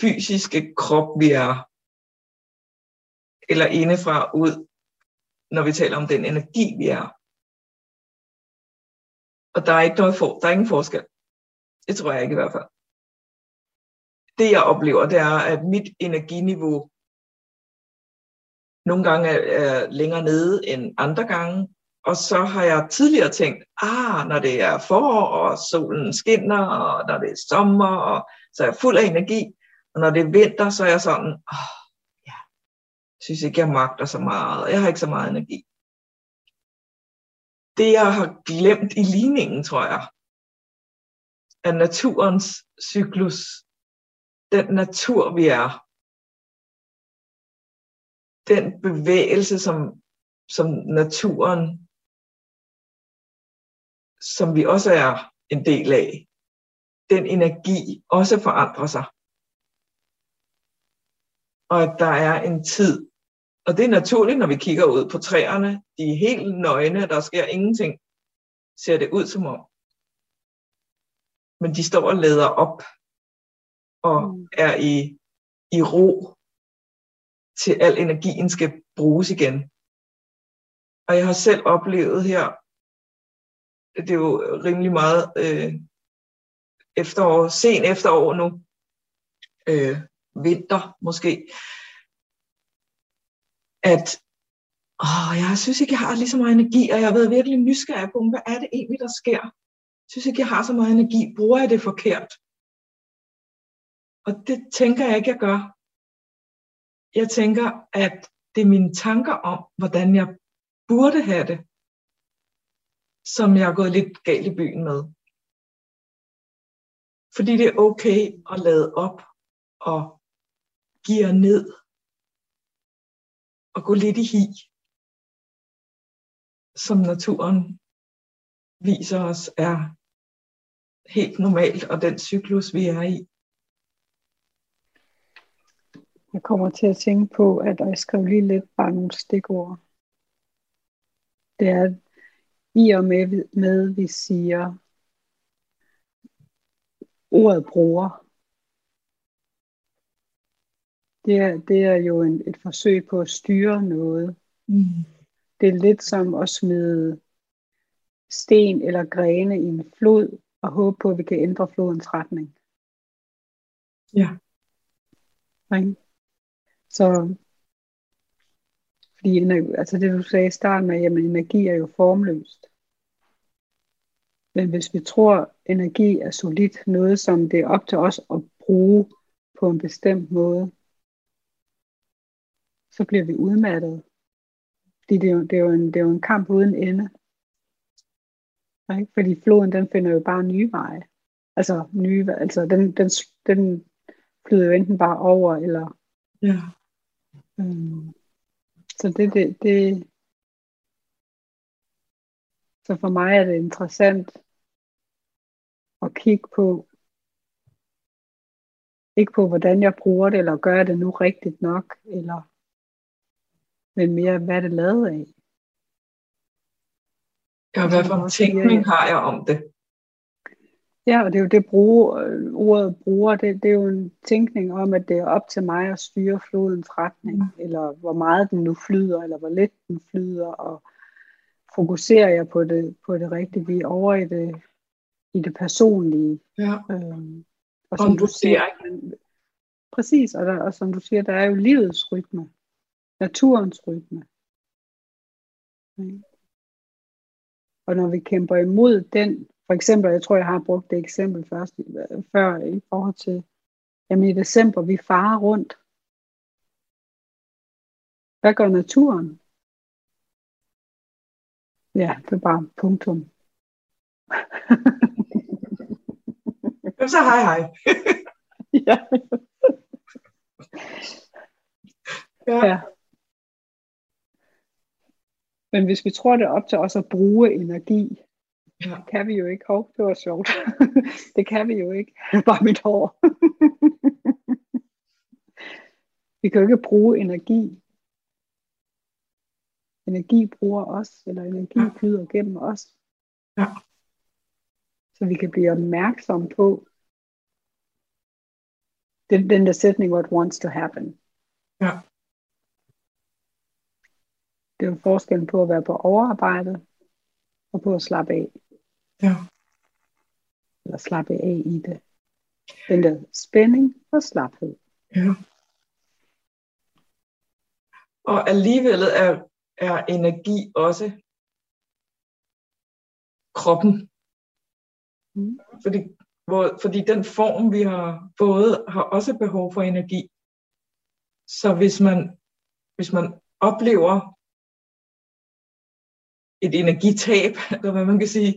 [0.00, 1.52] fysiske krop, vi er,
[3.52, 4.52] eller indefra ud,
[5.54, 7.06] når vi taler om den energi, vi er.
[9.56, 11.04] Og der er ikke noget for, der er ingen forskel.
[11.86, 12.68] Det tror jeg ikke i hvert fald.
[14.38, 16.76] Det jeg oplever, det er, at mit energiniveau
[18.90, 19.28] nogle gange
[19.62, 21.56] er længere nede end andre gange,
[22.08, 27.06] og så har jeg tidligere tænkt, ah, når det er forår, og solen skinner, og
[27.08, 29.42] når det er sommer, og så er jeg fuld af energi.
[29.94, 31.70] Og når det er vinter, så er jeg sådan, oh,
[32.26, 32.38] ja,
[33.24, 35.58] synes ikke, jeg magter så meget, og jeg har ikke så meget energi.
[37.78, 40.08] Det, jeg har glemt i ligningen, tror jeg,
[41.64, 42.46] er naturens
[42.92, 43.38] cyklus.
[44.52, 45.68] Den natur, vi er.
[48.52, 50.02] Den bevægelse, som,
[50.56, 50.66] som
[51.00, 51.87] naturen
[54.20, 56.26] som vi også er en del af,
[57.10, 59.04] den energi også forandrer sig.
[61.72, 62.94] Og at der er en tid,
[63.66, 67.20] og det er naturligt, når vi kigger ud på træerne, de er helt nøgne, der
[67.20, 67.92] sker ingenting,
[68.84, 69.60] ser det ud som om.
[71.60, 72.78] Men de står og lader op,
[74.10, 74.48] og mm.
[74.66, 74.94] er i,
[75.78, 76.08] i ro,
[77.62, 79.56] til al energien skal bruges igen.
[81.08, 82.44] Og jeg har selv oplevet her
[83.96, 84.32] det er jo
[84.64, 85.74] rimelig meget øh,
[86.96, 88.46] efterår, sen efterår nu,
[89.72, 89.96] øh,
[90.44, 91.32] vinter måske,
[93.82, 94.06] at
[95.06, 97.58] åh, jeg synes ikke, jeg har lige så meget energi, og jeg har været virkelig
[97.58, 99.42] nysgerrig på, hvad er det egentlig, der sker?
[100.04, 101.20] Jeg synes ikke, jeg har så meget energi.
[101.36, 102.30] Bruger jeg det forkert?
[104.26, 105.58] Og det tænker jeg ikke, jeg gør.
[107.20, 107.66] Jeg tænker,
[108.04, 108.16] at
[108.54, 110.28] det er mine tanker om, hvordan jeg
[110.88, 111.58] burde have det,
[113.36, 115.00] som jeg er gået lidt galt i byen med.
[117.36, 118.20] Fordi det er okay
[118.52, 119.18] at lade op
[119.80, 120.00] og
[121.06, 121.62] give ned
[123.74, 124.44] og gå lidt i hi,
[126.86, 127.58] som naturen
[128.88, 129.76] viser os er
[131.16, 133.18] helt normalt, og den cyklus, vi er i.
[136.32, 139.78] Jeg kommer til at tænke på, at jeg skrev lige lidt bare nogle stikord.
[141.58, 141.86] Det er,
[142.78, 144.74] i og med, med vi siger
[147.30, 148.24] ordet bruger,
[151.24, 154.36] det er, det er jo en, et forsøg på at styre noget.
[154.66, 155.04] Mm.
[155.60, 157.20] Det er lidt som at smide
[158.30, 162.56] sten eller grene i en flod og håbe på, at vi kan ændre flodens retning.
[164.14, 164.28] Ja.
[165.70, 165.94] Okay.
[166.88, 167.34] Så
[169.18, 169.38] fordi
[169.78, 172.67] altså det du sagde i starten af, jamen energi er jo formløst.
[174.58, 178.42] Men hvis vi tror, energi er solidt, noget som det er op til os at
[178.58, 179.10] bruge
[179.60, 180.72] på en bestemt måde,
[182.90, 184.02] så bliver vi udmattet.
[185.02, 187.04] Fordi det er jo, det er jo, en, det er jo en kamp uden ende.
[188.98, 189.12] Ikke?
[189.14, 191.02] Fordi floden, den finder jo bare nye veje.
[191.56, 193.10] Altså, nye, altså den, den,
[193.46, 193.84] den
[194.48, 195.98] flyder jo enten bare over, eller...
[196.42, 196.60] Ja.
[197.60, 198.12] Øhm,
[199.00, 200.06] så det, det, det...
[202.86, 204.38] Så for mig er det interessant
[206.02, 206.88] at kigge på,
[209.16, 212.48] ikke på hvordan jeg bruger det, eller gør det nu rigtigt nok, eller
[213.96, 215.26] men mere hvad er det lavet af.
[217.76, 219.72] Ja, hvad for en tænkning har jeg om det?
[221.06, 222.04] Ja, og det er jo det bruge,
[222.54, 225.88] ordet bruger, det, det er jo en tænkning om, at det er op til mig
[225.88, 227.64] at styre flodens retning, mm.
[227.64, 230.82] eller hvor meget den nu flyder, eller hvor lidt den flyder, og
[231.74, 234.62] fokuserer jeg på det, på det rigtige, vi er over i det,
[235.34, 236.40] i det personlige.
[236.58, 236.74] Ja.
[236.90, 237.44] Øhm,
[237.90, 238.60] og som du siger,
[239.92, 242.50] præcis, og, der, og som du siger, der er jo livets rytme,
[243.20, 244.22] naturens rytme.
[247.86, 251.48] Og når vi kæmper imod den, for eksempel, jeg tror, jeg har brugt det eksempel
[251.48, 251.74] først,
[252.32, 253.44] før i forhold til,
[254.10, 255.78] jamen i december, vi farer rundt.
[258.40, 259.40] Hvad gør naturen?
[261.94, 263.30] Ja, det er bare punktum.
[267.06, 267.60] så hej hej.
[268.86, 268.98] ja.
[272.46, 272.66] ja.
[272.66, 272.80] ja.
[275.72, 278.22] Men hvis vi tror det er op til os at bruge energi,
[278.84, 279.04] ja.
[279.10, 279.64] kan vi jo ikke.
[279.68, 280.48] Hov, det var sjovt.
[281.36, 282.12] det kan vi jo ikke.
[282.46, 283.18] Bare mit hår.
[286.42, 287.82] vi kan jo ikke bruge energi.
[290.06, 292.96] Energi bruger os, eller energi flyder gennem os.
[293.56, 293.87] Ja.
[295.18, 296.86] Så vi kan blive opmærksom på
[299.30, 301.18] den, den der sætning, what wants to happen.
[301.80, 301.92] Ja.
[304.80, 306.86] Det er jo forskellen på at være på overarbejde
[307.72, 308.46] og på at slappe af.
[309.22, 309.34] Ja.
[310.84, 312.02] Eller slappe af i det.
[312.88, 314.76] Den der spænding og slaphed.
[315.16, 315.34] Ja.
[318.24, 321.22] Og alligevel er, er energi også
[323.54, 324.10] kroppen.
[325.38, 325.58] Mm.
[325.84, 326.00] Fordi,
[326.48, 330.20] hvor, fordi den form, vi har fået, har også behov for energi.
[331.58, 332.18] Så hvis man,
[332.96, 333.26] hvis man
[333.68, 334.14] oplever
[336.66, 338.54] et energitab, eller hvad man kan sige,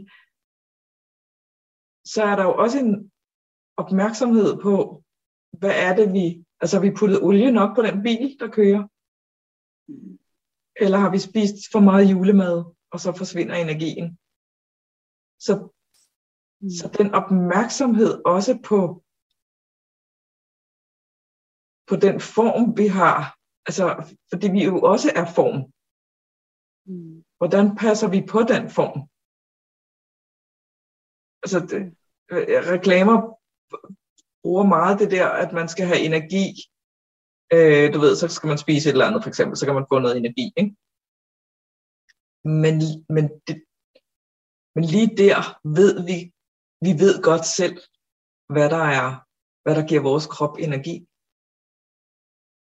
[2.14, 3.12] så er der jo også en
[3.82, 5.04] opmærksomhed på,
[5.60, 6.26] hvad er det vi,
[6.62, 8.84] altså har vi puttet olie nok på den bil, der kører?
[10.84, 12.56] Eller har vi spist for meget julemad,
[12.94, 14.08] og så forsvinder energien?
[15.46, 15.54] Så,
[16.62, 16.70] mm.
[16.70, 18.78] så den opmærksomhed også på,
[21.90, 23.20] på den form, vi har,
[23.68, 23.86] altså
[24.32, 25.60] fordi vi jo også er form.
[26.86, 27.24] Mm.
[27.40, 29.00] Hvordan passer vi på den form?
[31.44, 31.82] Altså, det,
[32.32, 33.18] øh, reklamer
[34.44, 36.48] bruger meget det der, at man skal have energi.
[37.56, 39.90] Øh, du ved, så skal man spise et eller andet, for eksempel, så kan man
[39.92, 40.46] få noget energi.
[40.62, 40.76] Ikke?
[42.64, 42.76] Men,
[43.16, 43.56] men, det,
[44.76, 45.40] men lige der
[45.80, 46.18] ved vi,
[46.86, 47.78] vi ved godt selv,
[48.54, 49.10] hvad der er,
[49.64, 51.08] hvad der giver vores krop energi.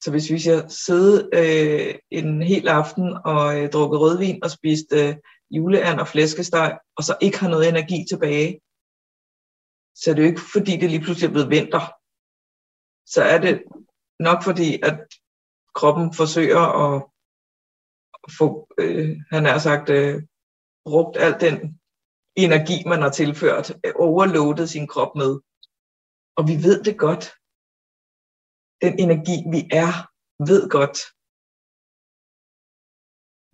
[0.03, 4.93] Så hvis vi siger sidde øh, en hel aften og øh, drukke rødvin og spist
[4.93, 5.17] øh,
[5.51, 8.61] juleand og flæskesteg, og så ikke har noget energi tilbage,
[9.95, 11.85] så er det jo ikke fordi, det lige pludselig er blevet vinter.
[13.07, 13.63] Så er det
[14.21, 14.99] nok fordi, at
[15.75, 17.03] kroppen forsøger at
[18.39, 20.23] få, øh, han har sagt, øh,
[20.85, 21.78] brugt al den
[22.45, 25.33] energi, man har tilført, øh, overloadet sin krop med.
[26.39, 27.25] Og vi ved det godt
[28.85, 29.93] den energi, vi er,
[30.51, 30.99] ved godt,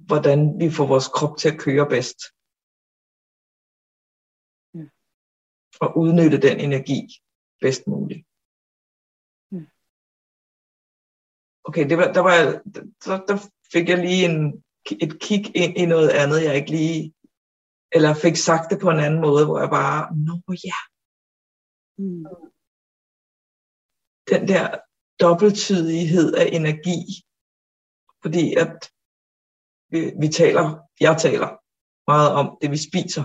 [0.08, 2.20] hvordan vi får vores krop til at køre bedst.
[5.84, 7.00] Og udnytte den energi
[7.62, 8.22] bedst muligt.
[11.68, 12.36] Okay, det var, der, var,
[13.04, 13.36] der, der
[13.72, 14.64] fik jeg lige en,
[15.04, 17.14] et kig ind i noget andet, jeg ikke lige,
[17.94, 20.34] eller fik sagt det på en anden måde, hvor jeg bare, nå
[20.68, 20.78] ja.
[22.02, 22.26] Mm.
[24.30, 24.64] Den der
[25.24, 27.00] dobbelttydighed af energi.
[28.22, 28.76] Fordi at
[29.92, 30.66] vi, vi taler,
[31.06, 31.50] jeg taler
[32.10, 33.24] meget om det, vi spiser.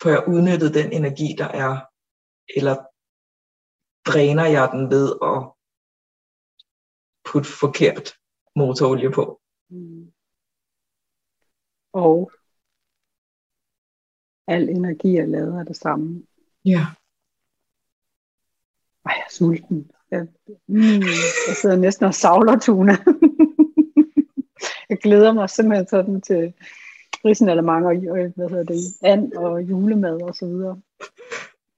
[0.00, 1.72] For jeg udnyttet den energi, der er,
[2.58, 2.76] eller
[4.10, 5.38] dræner jeg den ved at
[7.28, 8.06] putte forkert
[8.58, 9.24] motorolie på.
[9.70, 10.04] Mm.
[12.04, 12.16] Og
[14.46, 16.22] al energi er lavet af det samme.
[16.64, 16.86] Ja.
[19.06, 19.90] Ej, jeg er sulten.
[20.10, 20.26] Jeg,
[20.66, 21.00] mm,
[21.48, 22.92] jeg sidder næsten og savler tuna.
[24.90, 26.54] jeg glæder mig simpelthen sådan til
[27.62, 30.80] mange og hvad hedder det, and og julemad og så videre.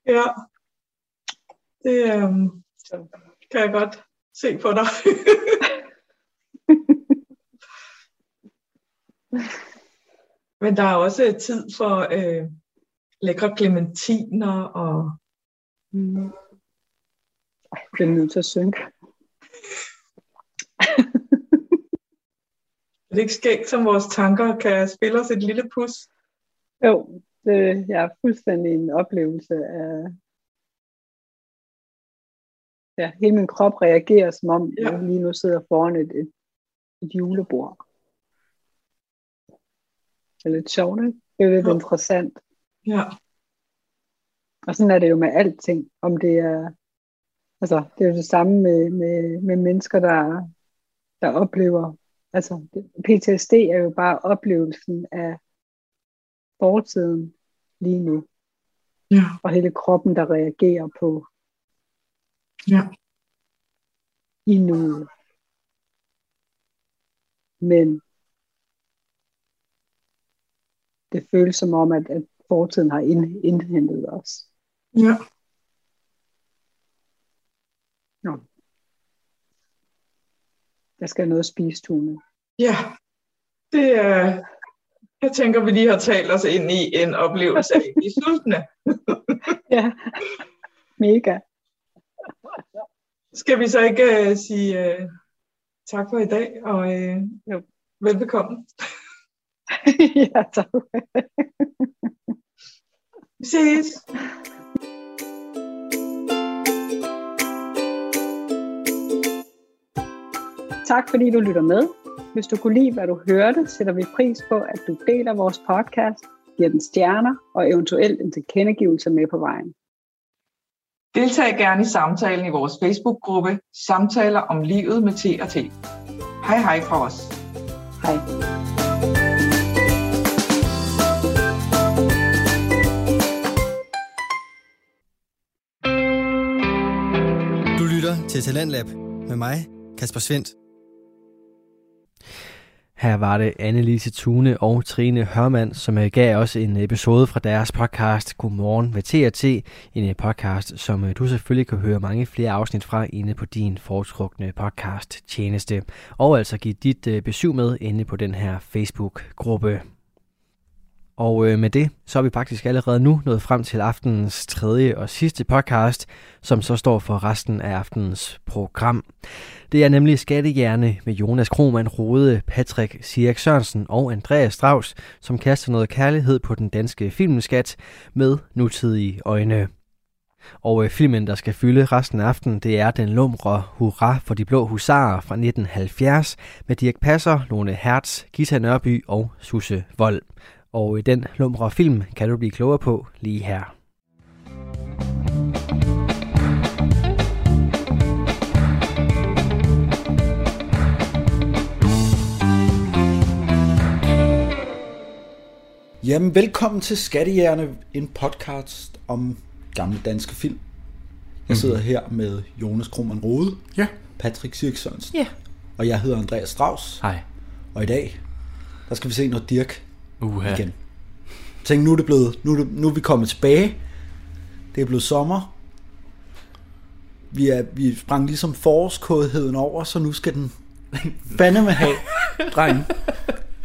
[0.06, 0.24] Ja,
[1.84, 2.62] det øhm,
[3.50, 4.04] kan jeg godt
[4.34, 4.86] se på dig.
[10.60, 12.50] Men der er også tid for øh,
[13.22, 15.10] lækre clementiner og...
[15.92, 16.26] Mm.
[17.72, 18.78] Ej, jeg bliver nødt til at synke.
[23.10, 25.92] er det ikke skægt, som vores tanker kan spille os et lille pus?
[26.84, 30.04] Jo, det, jeg er fuldstændig en oplevelse af...
[32.98, 34.90] Ja, hele min krop reagerer, som om ja.
[34.90, 36.32] jeg lige nu sidder foran et,
[37.02, 37.87] et julebord.
[40.38, 41.20] Det er lidt sjovt, ikke?
[41.38, 41.72] Det er lidt ja.
[41.72, 42.38] interessant.
[42.86, 43.02] Ja.
[44.66, 45.90] Og sådan er det jo med alting.
[46.02, 46.70] Om det er,
[47.60, 50.48] altså, det er jo det samme med, med, med mennesker, der,
[51.22, 51.94] der oplever,
[52.32, 52.66] altså
[53.04, 55.36] PTSD er jo bare oplevelsen af
[56.58, 57.34] fortiden
[57.80, 58.26] lige nu.
[59.10, 59.22] Ja.
[59.42, 61.26] Og hele kroppen, der reagerer på
[62.68, 62.88] ja.
[64.46, 65.08] i nuet.
[67.60, 68.00] Men
[71.12, 73.00] det føles som om, at, at fortiden har
[73.44, 74.30] indhentet os.
[74.96, 75.14] Ja.
[78.22, 78.38] Nå.
[81.00, 82.20] Jeg skal noget at spise, Tune.
[82.58, 82.76] Ja,
[83.72, 84.44] det er...
[85.22, 88.66] Jeg tænker, vi lige har talt os ind i en oplevelse af i sultne.
[89.76, 89.92] ja,
[90.96, 91.38] mega.
[93.32, 95.10] Skal vi så ikke uh, sige uh,
[95.90, 97.62] tak for i dag, og uh, jo.
[98.00, 98.66] velbekomme.
[100.34, 100.66] ja, tak.
[103.38, 103.86] Vi ses.
[110.88, 111.88] Tak fordi du lytter med.
[112.34, 115.58] Hvis du kunne lide, hvad du hørte, sætter vi pris på, at du deler vores
[115.58, 116.24] podcast,
[116.56, 119.74] giver den stjerner og eventuelt en tilkendegivelse med på vejen.
[121.14, 125.56] Deltag gerne i samtalen i vores Facebook-gruppe Samtaler om livet med T og T.
[126.46, 127.16] Hej hej fra os.
[128.02, 128.47] Hej.
[138.28, 138.86] Til Talentlab
[139.28, 139.66] med mig,
[139.98, 140.48] Kasper Svendt.
[142.96, 147.40] Her var det Annelise Tune og Trine Hørmand, som øh, gav os en episode fra
[147.40, 149.44] deres podcast Godmorgen med TRT.
[149.94, 153.44] En øh, podcast, som øh, du selvfølgelig kan høre mange flere afsnit fra inde på
[153.44, 155.82] din foretrukne podcast tjeneste.
[156.18, 159.80] Og altså give dit besøg med inde på den her Facebook-gruppe.
[161.18, 164.96] Og øh, med det, så er vi faktisk allerede nu nået frem til aftenens tredje
[164.96, 166.06] og sidste podcast,
[166.42, 169.04] som så står for resten af aftenens program.
[169.72, 175.38] Det er nemlig Skattehjerne med Jonas Krohmann Rode, Patrick Sirk Sørensen og Andreas Strauss, som
[175.38, 177.76] kaster noget kærlighed på den danske filmskat
[178.14, 179.68] med nutidige øjne.
[180.62, 184.34] Og øh, filmen, der skal fylde resten af aftenen, det er Den lumre Hurra for
[184.34, 190.22] de blå husarer fra 1970 med Dirk Passer, Lone Hertz, Gita Nørby og Susse Vold.
[190.72, 193.74] Og i den lumre film kan du blive klogere på lige her.
[206.04, 209.38] Jamen, velkommen til Skattehjerne, en podcast om
[209.74, 210.58] gamle danske film.
[211.48, 211.82] Jeg sidder mm.
[211.82, 213.86] her med Jonas Krohmann Rode, ja.
[214.18, 215.26] Patrick Sirk Sørensen, ja.
[215.78, 217.00] og jeg hedder Andreas Strauss.
[217.00, 217.20] Hej.
[217.74, 218.20] Og i dag,
[218.88, 219.87] der skal vi se noget Dirk
[220.20, 220.54] Uha.
[220.54, 220.72] igen.
[221.64, 223.76] Tænk, nu er, det blevet, nu, er det, nu er vi kommet tilbage.
[224.74, 225.54] Det er blevet sommer.
[227.30, 230.52] Vi, er, vi sprang ligesom forårskådheden over, så nu skal den
[231.38, 231.94] fandeme have,
[232.54, 232.84] dreng.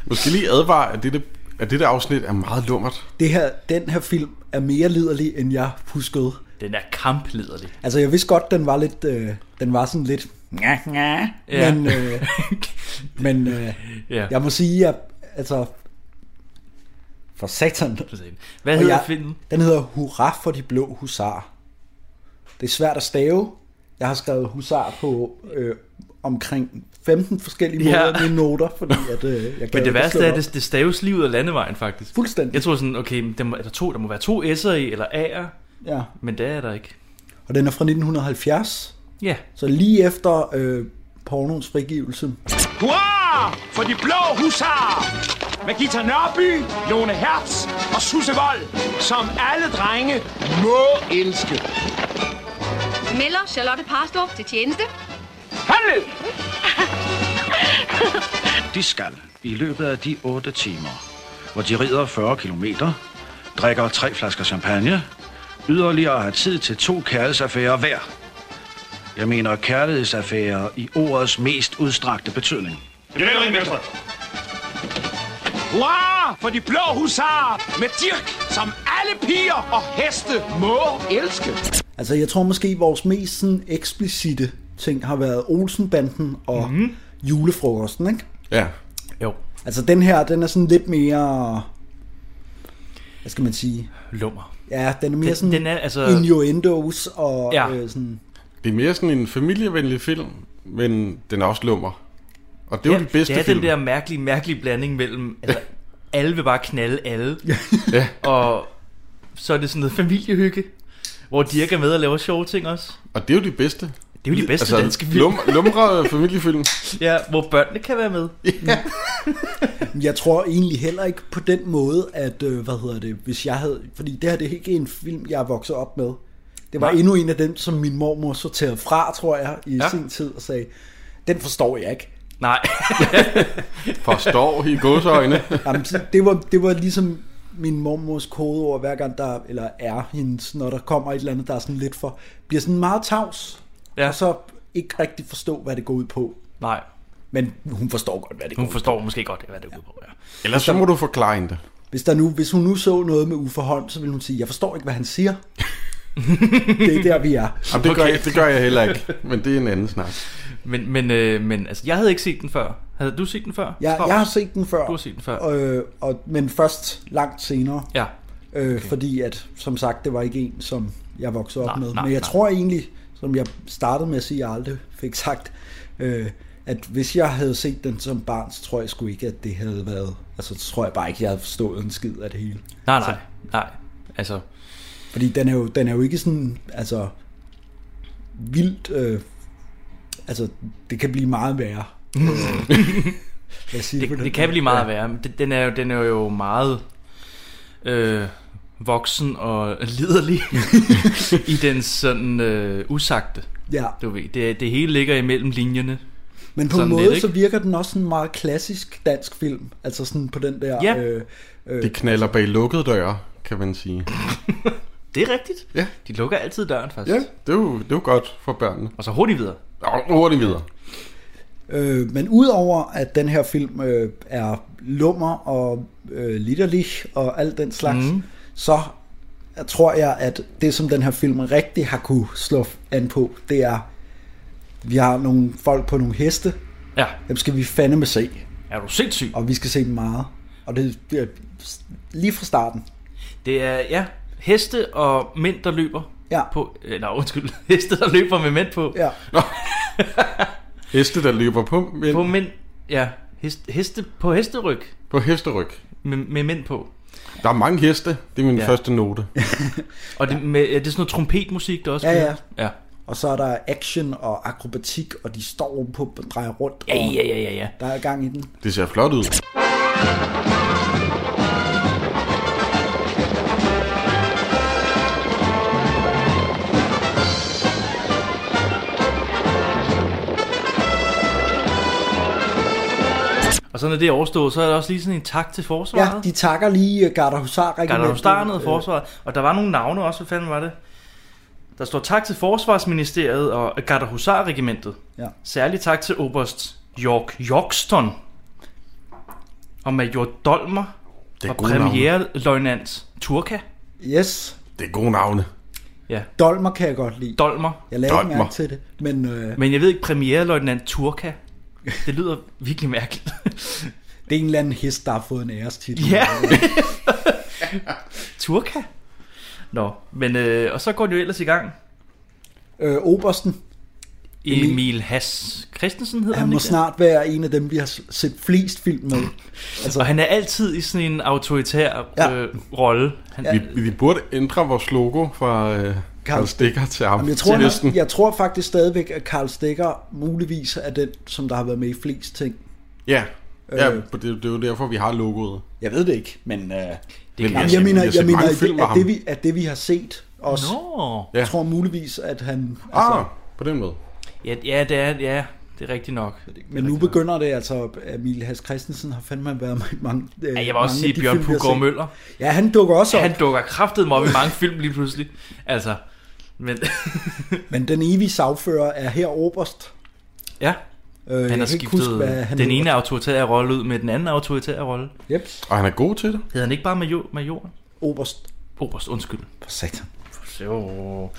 [0.06, 1.22] Måske lige advare, at det,
[1.60, 3.08] at det der afsnit er meget lummert.
[3.20, 6.32] Det her, den her film er mere liderlig, end jeg huskede.
[6.62, 7.70] Den er kampliderlig.
[7.84, 9.30] Altså, jeg vidste godt, den var lidt, øh,
[9.60, 10.28] den var sådan lidt.
[10.62, 10.80] Ja.
[11.48, 12.26] men, øh,
[13.20, 13.74] men øh,
[14.10, 14.28] Ja.
[14.32, 14.96] jeg må sige, at
[15.36, 15.66] altså,
[17.44, 18.00] for satan.
[18.64, 19.36] Hvad hedder jeg, filmen?
[19.52, 21.50] Den hedder Hurra for de blå husar.
[22.62, 23.52] Det er svært at stave.
[24.00, 25.76] Jeg har skrevet husar på øh,
[26.24, 28.22] omkring 15 forskellige måder Ja.
[28.22, 31.18] mine noter, fordi at, øh, jeg Men det værste er, at det, det staves lige
[31.18, 32.16] ud af landevejen, faktisk.
[32.16, 32.54] Fuldstændig.
[32.54, 34.92] Jeg tror sådan, okay, der må, er der, to, der må være to S'er i,
[34.92, 35.46] eller A'er.
[35.86, 36.02] Ja.
[36.22, 36.90] Men det er der ikke.
[37.48, 38.96] Og den er fra 1970.
[39.22, 39.36] Ja.
[39.56, 40.86] Så lige efter øh,
[41.26, 42.32] pornoens frigivelse.
[42.80, 45.43] Hurra for de blå husarer!
[45.66, 48.62] Med Gita Nørby, Lone Hertz og Susse Vold,
[49.00, 50.22] som alle drenge
[50.64, 50.78] må
[51.12, 51.62] elske.
[53.18, 54.84] Melder Charlotte Parstrup til tjeneste.
[55.52, 56.04] Handel!
[58.76, 61.04] De skal i løbet af de 8 timer,
[61.54, 62.94] hvor de rider 40 kilometer,
[63.58, 65.04] drikker tre flasker champagne,
[65.70, 68.00] yderligere har tid til to kærlighedsaffærer hver.
[69.18, 72.84] Jeg mener kærlighedsaffærer i ordets mest udstrakte betydning.
[73.14, 73.78] Grillermester.
[75.74, 80.78] Hurra for de blå husarer med Dirk, som alle piger og heste må
[81.12, 81.50] elske.
[81.98, 86.80] Altså, jeg tror måske, vores mest sådan, eksplicite ting har været Olsenbanden og Mhm.
[86.80, 86.96] mm-hmm.
[87.24, 88.26] julefrokosten, ikke?
[88.52, 88.66] Ja.
[89.22, 89.34] Jo.
[89.66, 91.62] Altså, den her, den er sådan lidt mere...
[93.22, 93.90] Hvad skal man sige?
[94.12, 94.56] Lummer.
[94.72, 97.70] Ja, den er mere Den- sådan den er, altså- innuendos og Ja.
[97.70, 98.20] øh, sådan...
[98.64, 100.26] Det er mere sådan en familievenlig film,
[100.66, 102.00] men den er også lummer.
[102.74, 103.62] Og det er jo de bedste Det er film.
[103.62, 105.60] den der mærkelige, mærkelige blanding mellem, altså,
[106.14, 107.38] alle vil bare knalde alle.
[107.94, 108.08] Ja.
[108.24, 108.66] Og
[109.36, 110.64] så er det sådan noget familiehygge,
[111.30, 112.92] hvor Dirk er med og laver sjove ting også.
[113.14, 113.92] Og det er jo de bedste.
[114.26, 115.20] Det er jo de bedste altså, danske film.
[115.20, 116.64] Lum, lumre familiefilm.
[117.02, 118.28] ja, hvor børnene kan være med.
[118.66, 118.80] Ja.
[120.02, 123.56] Jeg tror egentlig heller ikke på den måde, at, øh, hvad hedder det, hvis jeg
[123.56, 126.12] havde, fordi det her det er ikke en film, jeg er vokset op med.
[126.74, 127.00] Det var Nej.
[127.00, 129.90] endnu en af dem, som min mormor sorterede fra, tror jeg, i ja.
[129.90, 130.66] sin tid, og sagde,
[131.28, 132.13] den forstår jeg ikke.
[132.44, 132.60] Nej.
[134.08, 135.42] Forstår i godsøjne.
[135.66, 137.20] Jamen, så det, var, det var ligesom
[137.58, 141.48] min mormors kodeord, hver gang der, eller er hendes, når der kommer et eller andet,
[141.48, 142.18] der er sådan lidt for,
[142.48, 143.64] bliver sådan meget tavs,
[143.98, 144.08] ja.
[144.08, 144.36] og så
[144.74, 146.34] ikke rigtig forstå, hvad det går ud på.
[146.62, 146.80] Nej.
[147.32, 149.04] Men hun forstår godt, hvad det Hun går forstår ud på.
[149.06, 150.00] måske godt, hvad det går ud på.
[150.02, 150.12] Ja.
[150.44, 151.58] Ellers så må du forklare hende det.
[151.90, 154.40] Hvis, der nu, hvis hun nu så noget med Uffe Holm, så vil hun sige,
[154.40, 155.36] jeg forstår ikke, hvad han siger.
[156.80, 157.48] det er der, vi er.
[157.74, 160.08] Jamen, det, gør jeg, det gør jeg heller ikke, men det er en anden snak.
[160.64, 162.74] Men, men, øh, men altså, jeg havde ikke set den før.
[162.98, 163.74] Havde du set den før?
[163.82, 164.86] Ja, jeg har set den før.
[164.86, 165.48] Du har set den før.
[165.48, 167.84] Øh, og, men først langt senere.
[167.96, 168.06] Ja.
[168.54, 171.94] Øh, fordi at, som sagt, det var ikke en, som jeg voksede op Nej, med.
[171.94, 172.30] nej, men jeg nej.
[172.30, 175.52] tror egentlig, som jeg startede med at sige, jeg aldrig fik sagt,
[176.00, 176.30] øh,
[176.66, 179.56] at hvis jeg havde set den som barn, så tror jeg sgu ikke, at det
[179.56, 180.16] havde været...
[180.38, 182.60] Altså, så tror jeg bare ikke, jeg havde forstået en skid af det hele.
[182.88, 183.18] Nej, Så, nej,
[183.52, 183.70] nej.
[184.18, 184.40] Altså,
[185.12, 187.08] fordi den er, jo, den er jo ikke sådan, altså,
[188.40, 188.90] vildt...
[188.90, 189.22] Øh,
[190.28, 190.48] altså,
[190.90, 191.84] det kan blive meget værre.
[193.72, 194.86] Det, den det kan blive meget Ja.
[194.88, 195.08] værre.
[195.08, 196.80] men det- Den er jo, den er jo meget
[197.86, 198.24] øh,
[198.80, 200.40] voksen og liderlig
[201.54, 203.44] i den sådan øh, usagte.
[203.72, 203.86] Ja.
[204.02, 206.00] Du ved, det, det hele ligger imellem linjerne.
[206.56, 209.70] Men på Sådan en måde, lidt, så virker den også sådan meget klassisk dansk film.
[209.84, 210.80] Altså sådan på den der...
[210.84, 210.96] Ja.
[210.98, 211.22] Øh,
[211.68, 214.06] øh, Det knaller bag lukkede døre, kan man sige.
[215.16, 215.58] Det er rigtigt.
[215.76, 215.86] Ja.
[216.08, 217.16] De lukker altid døren faktisk.
[217.16, 218.90] Ja, det er jo, det er jo godt for børnene.
[218.98, 219.56] Og så hurtigt videre.
[220.10, 220.62] Hurtigt videre.
[221.70, 227.58] Øh, men udover at den her film øh, er lummer og øh, litterlig og alt
[227.58, 228.24] den slags, mm.
[228.56, 228.80] så
[229.68, 233.64] tror jeg, at det som den her film rigtig har kunne slå an på, det
[233.64, 233.80] er,
[234.84, 236.54] vi har nogle folk på nogle heste,
[236.98, 237.06] Ja.
[237.28, 238.30] dem skal vi fandeme se.
[238.72, 239.32] Er du sindssyg?
[239.34, 240.26] Og vi skal se dem meget.
[240.66, 241.26] Og det er
[242.12, 242.84] lige fra starten.
[243.46, 244.06] Det er, ja,
[244.40, 246.42] heste og mænd, der løber ja.
[246.54, 246.78] på...
[246.84, 248.96] Eller undskyld, heste, der løber med mænd på.
[248.98, 249.10] Ja.
[250.94, 252.14] Heste, der løber på mænd.
[252.14, 252.48] På mænd,
[252.90, 253.08] ja.
[253.38, 254.80] Heste, heste på hesteryg.
[255.10, 255.68] På hesteryg.
[256.04, 256.88] Med, med mænd på.
[257.44, 258.18] Der er mange heste.
[258.36, 258.64] Det er min Ja.
[258.64, 258.70] ja.
[258.70, 259.26] første note.
[260.20, 262.36] Og det, med, er det sådan noget trompetmusik, der også Ja, ja.
[262.58, 262.70] ja.
[263.08, 266.84] Og så er der action og akrobatik, og de står på og drejer rundt.
[266.88, 267.68] Ja, ja, ja, ja, ja.
[267.80, 268.44] Der er gang i den.
[268.64, 269.24] Det ser flot ud.
[283.74, 285.64] Og så når det er overstået, så er der også lige sådan en tak til
[285.64, 286.14] forsvaret.
[286.16, 289.04] Ja, de takker lige øh, Garda Husar Garda Husarnet og forsvaret.
[289.26, 290.72] Og der var nogle navne også, hvad fanden var det?
[291.78, 294.94] Der står tak til Forsvarsministeriet og Garda Husar regimentet.
[295.18, 295.26] Ja.
[295.44, 298.12] Særlig tak til Oberst York Yorkston
[299.86, 300.84] og Major Dolmer
[301.42, 303.58] Det er og premierløjtnant Turka.
[304.06, 304.58] Yes.
[304.80, 305.46] Det er gode navne.
[306.10, 306.22] Ja.
[306.40, 307.36] Dolmer kan jeg godt lide.
[307.36, 307.72] Dolmer.
[307.92, 308.38] Jeg lagde ikke Dolmer.
[308.38, 308.80] mærke til det.
[309.00, 311.32] Men, øh, Men jeg ved ikke, premierløjtnant Turka.
[312.06, 313.30] Det lyder virkelig mærkeligt.
[314.30, 316.10] det er en eller anden hest, der har fået en ærestitel.
[316.10, 316.26] Ja.
[318.40, 318.80] Turka.
[319.72, 321.70] Nå, men øh, og så går det jo ellers i gang.
[322.80, 323.56] Øh, Obersten,
[324.46, 328.00] Emil Hass Christensen hedder han, han må ikke snart være en af dem, vi har
[328.10, 329.24] set flest film med.
[329.84, 332.30] Altså, og han er altid i sådan en autoritær Ja.
[332.30, 332.36] ja.
[332.36, 333.12] øh, rolle.
[333.34, 335.96] Han, Vi, vi burde ændre vores logo fra øh,
[336.26, 337.20] Karl Stikker til ham.
[337.20, 337.88] Jamen, jeg, tror, til næsten.
[337.88, 341.80] jeg, jeg tror faktisk stadigvæk, at Karl Stikker muligvis er den, som der har været
[341.80, 342.56] med i flest ting.
[343.08, 343.24] Ja,
[343.72, 344.02] ja Øh.
[344.12, 345.62] det, det er jo derfor, vi har logoet.
[345.82, 346.72] Jeg ved det ikke, men...
[346.72, 346.78] Øh,
[347.38, 349.76] Det Jamen, jeg mener, jeg mener at, det, at, det, vi, at det vi har
[349.76, 351.24] set også, Nå.
[351.40, 352.78] jeg tror muligvis, at han...
[352.94, 353.26] Ah,
[353.58, 353.94] på den måde.
[354.46, 355.46] Ja, ja, det er, ja, det
[355.80, 356.40] det er rigtigt nok.
[356.70, 360.60] Men nu begynder det altså, Emil Has Christensen har fandme været med mange øh, Ja,
[360.60, 361.80] jeg vil også sige Bjørn set.
[361.80, 362.08] Møller.
[362.40, 363.24] Ja, han dukker også op.
[363.24, 365.28] Han dukker kraftet mig op i mange film lige pludselig.
[365.66, 365.96] Altså,
[366.58, 366.78] men...
[367.70, 369.92] Men den evige sagfører er her oberst.
[370.62, 370.74] ja,
[371.28, 372.80] Øh, han har skiftet huske, han den hedder.
[372.82, 375.10] ene autoritære rolle ud med den anden autoritære rolle.
[375.32, 375.48] Yep.
[375.70, 376.40] Og han er god til det.
[376.54, 377.26] Hedder han ikke bare major?
[377.34, 377.70] major?
[378.02, 378.48] Oberst.
[378.80, 379.40] Oberst, undskyld.
[379.64, 380.06] For satan.
[380.62, 381.30] Jo.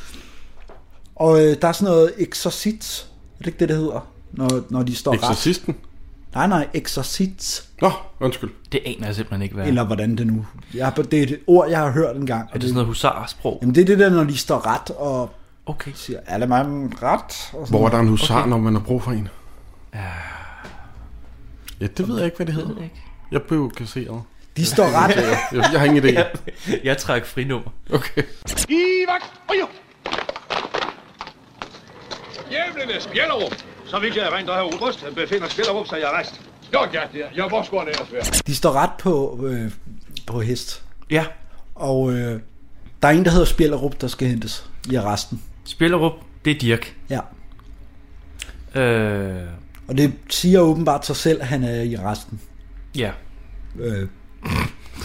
[1.16, 3.06] Og øh, der er sådan noget exorcit.
[3.34, 4.08] Er det ikke det, det hedder?
[4.32, 5.74] Når, når de står Exorcisten?
[5.74, 5.80] ret.
[6.35, 7.68] Nej, nej, exorcit.
[7.80, 8.51] Nå, undskyld.
[8.72, 9.68] Det aner jeg simpelthen ikke, hvad er.
[9.68, 10.47] Eller hvordan det nu...
[10.74, 12.49] Jeg, har- det er et ord, jeg har hørt en gang.
[12.49, 13.59] Er det sådan noget husarsprog?
[13.62, 15.30] Jamen det er det der, når de står ret og
[15.66, 15.93] okay.
[15.95, 16.64] siger, er det mig
[17.03, 17.22] ret?
[17.24, 18.49] Og sådan Hvor er der en husar, okay.
[18.51, 19.28] når man har brug for en?
[21.80, 22.74] Ja, det ved jeg ikke, hvad det hedder.
[22.76, 23.03] jeg ikke.
[23.32, 24.22] Jeg blev kasseret.
[24.57, 25.16] De står ret.
[25.16, 26.09] jeg, jeg har ingen idé.
[26.18, 26.30] Jeg,
[26.85, 27.70] jeg trækker frinummer.
[27.93, 28.22] Okay.
[28.68, 29.32] I vagt!
[29.51, 29.66] Rio!
[32.51, 33.53] Djævlenes Bjellerup!
[33.87, 36.41] Så vidt jeg erindrer, herr han befinder Bjellerup sig i arrest.
[36.74, 37.26] Jo, ja, det er.
[37.37, 38.22] Ja, hvor skulle han ellers være?
[38.47, 39.70] De står ret på, øh,
[40.26, 40.82] på hest.
[41.11, 41.24] Ja.
[41.74, 42.41] Og øh,
[43.03, 45.43] der er en, der hedder Spjellerup, der skal hentes i arresten.
[45.64, 46.12] Spjellerup,
[46.45, 46.97] det er Dirk.
[47.11, 47.20] Ja.
[48.80, 49.47] Øh,
[49.89, 52.41] Og det siger åbenbart sig selv, at han er i arresten.
[52.97, 53.11] ja.
[53.80, 54.09] Øh,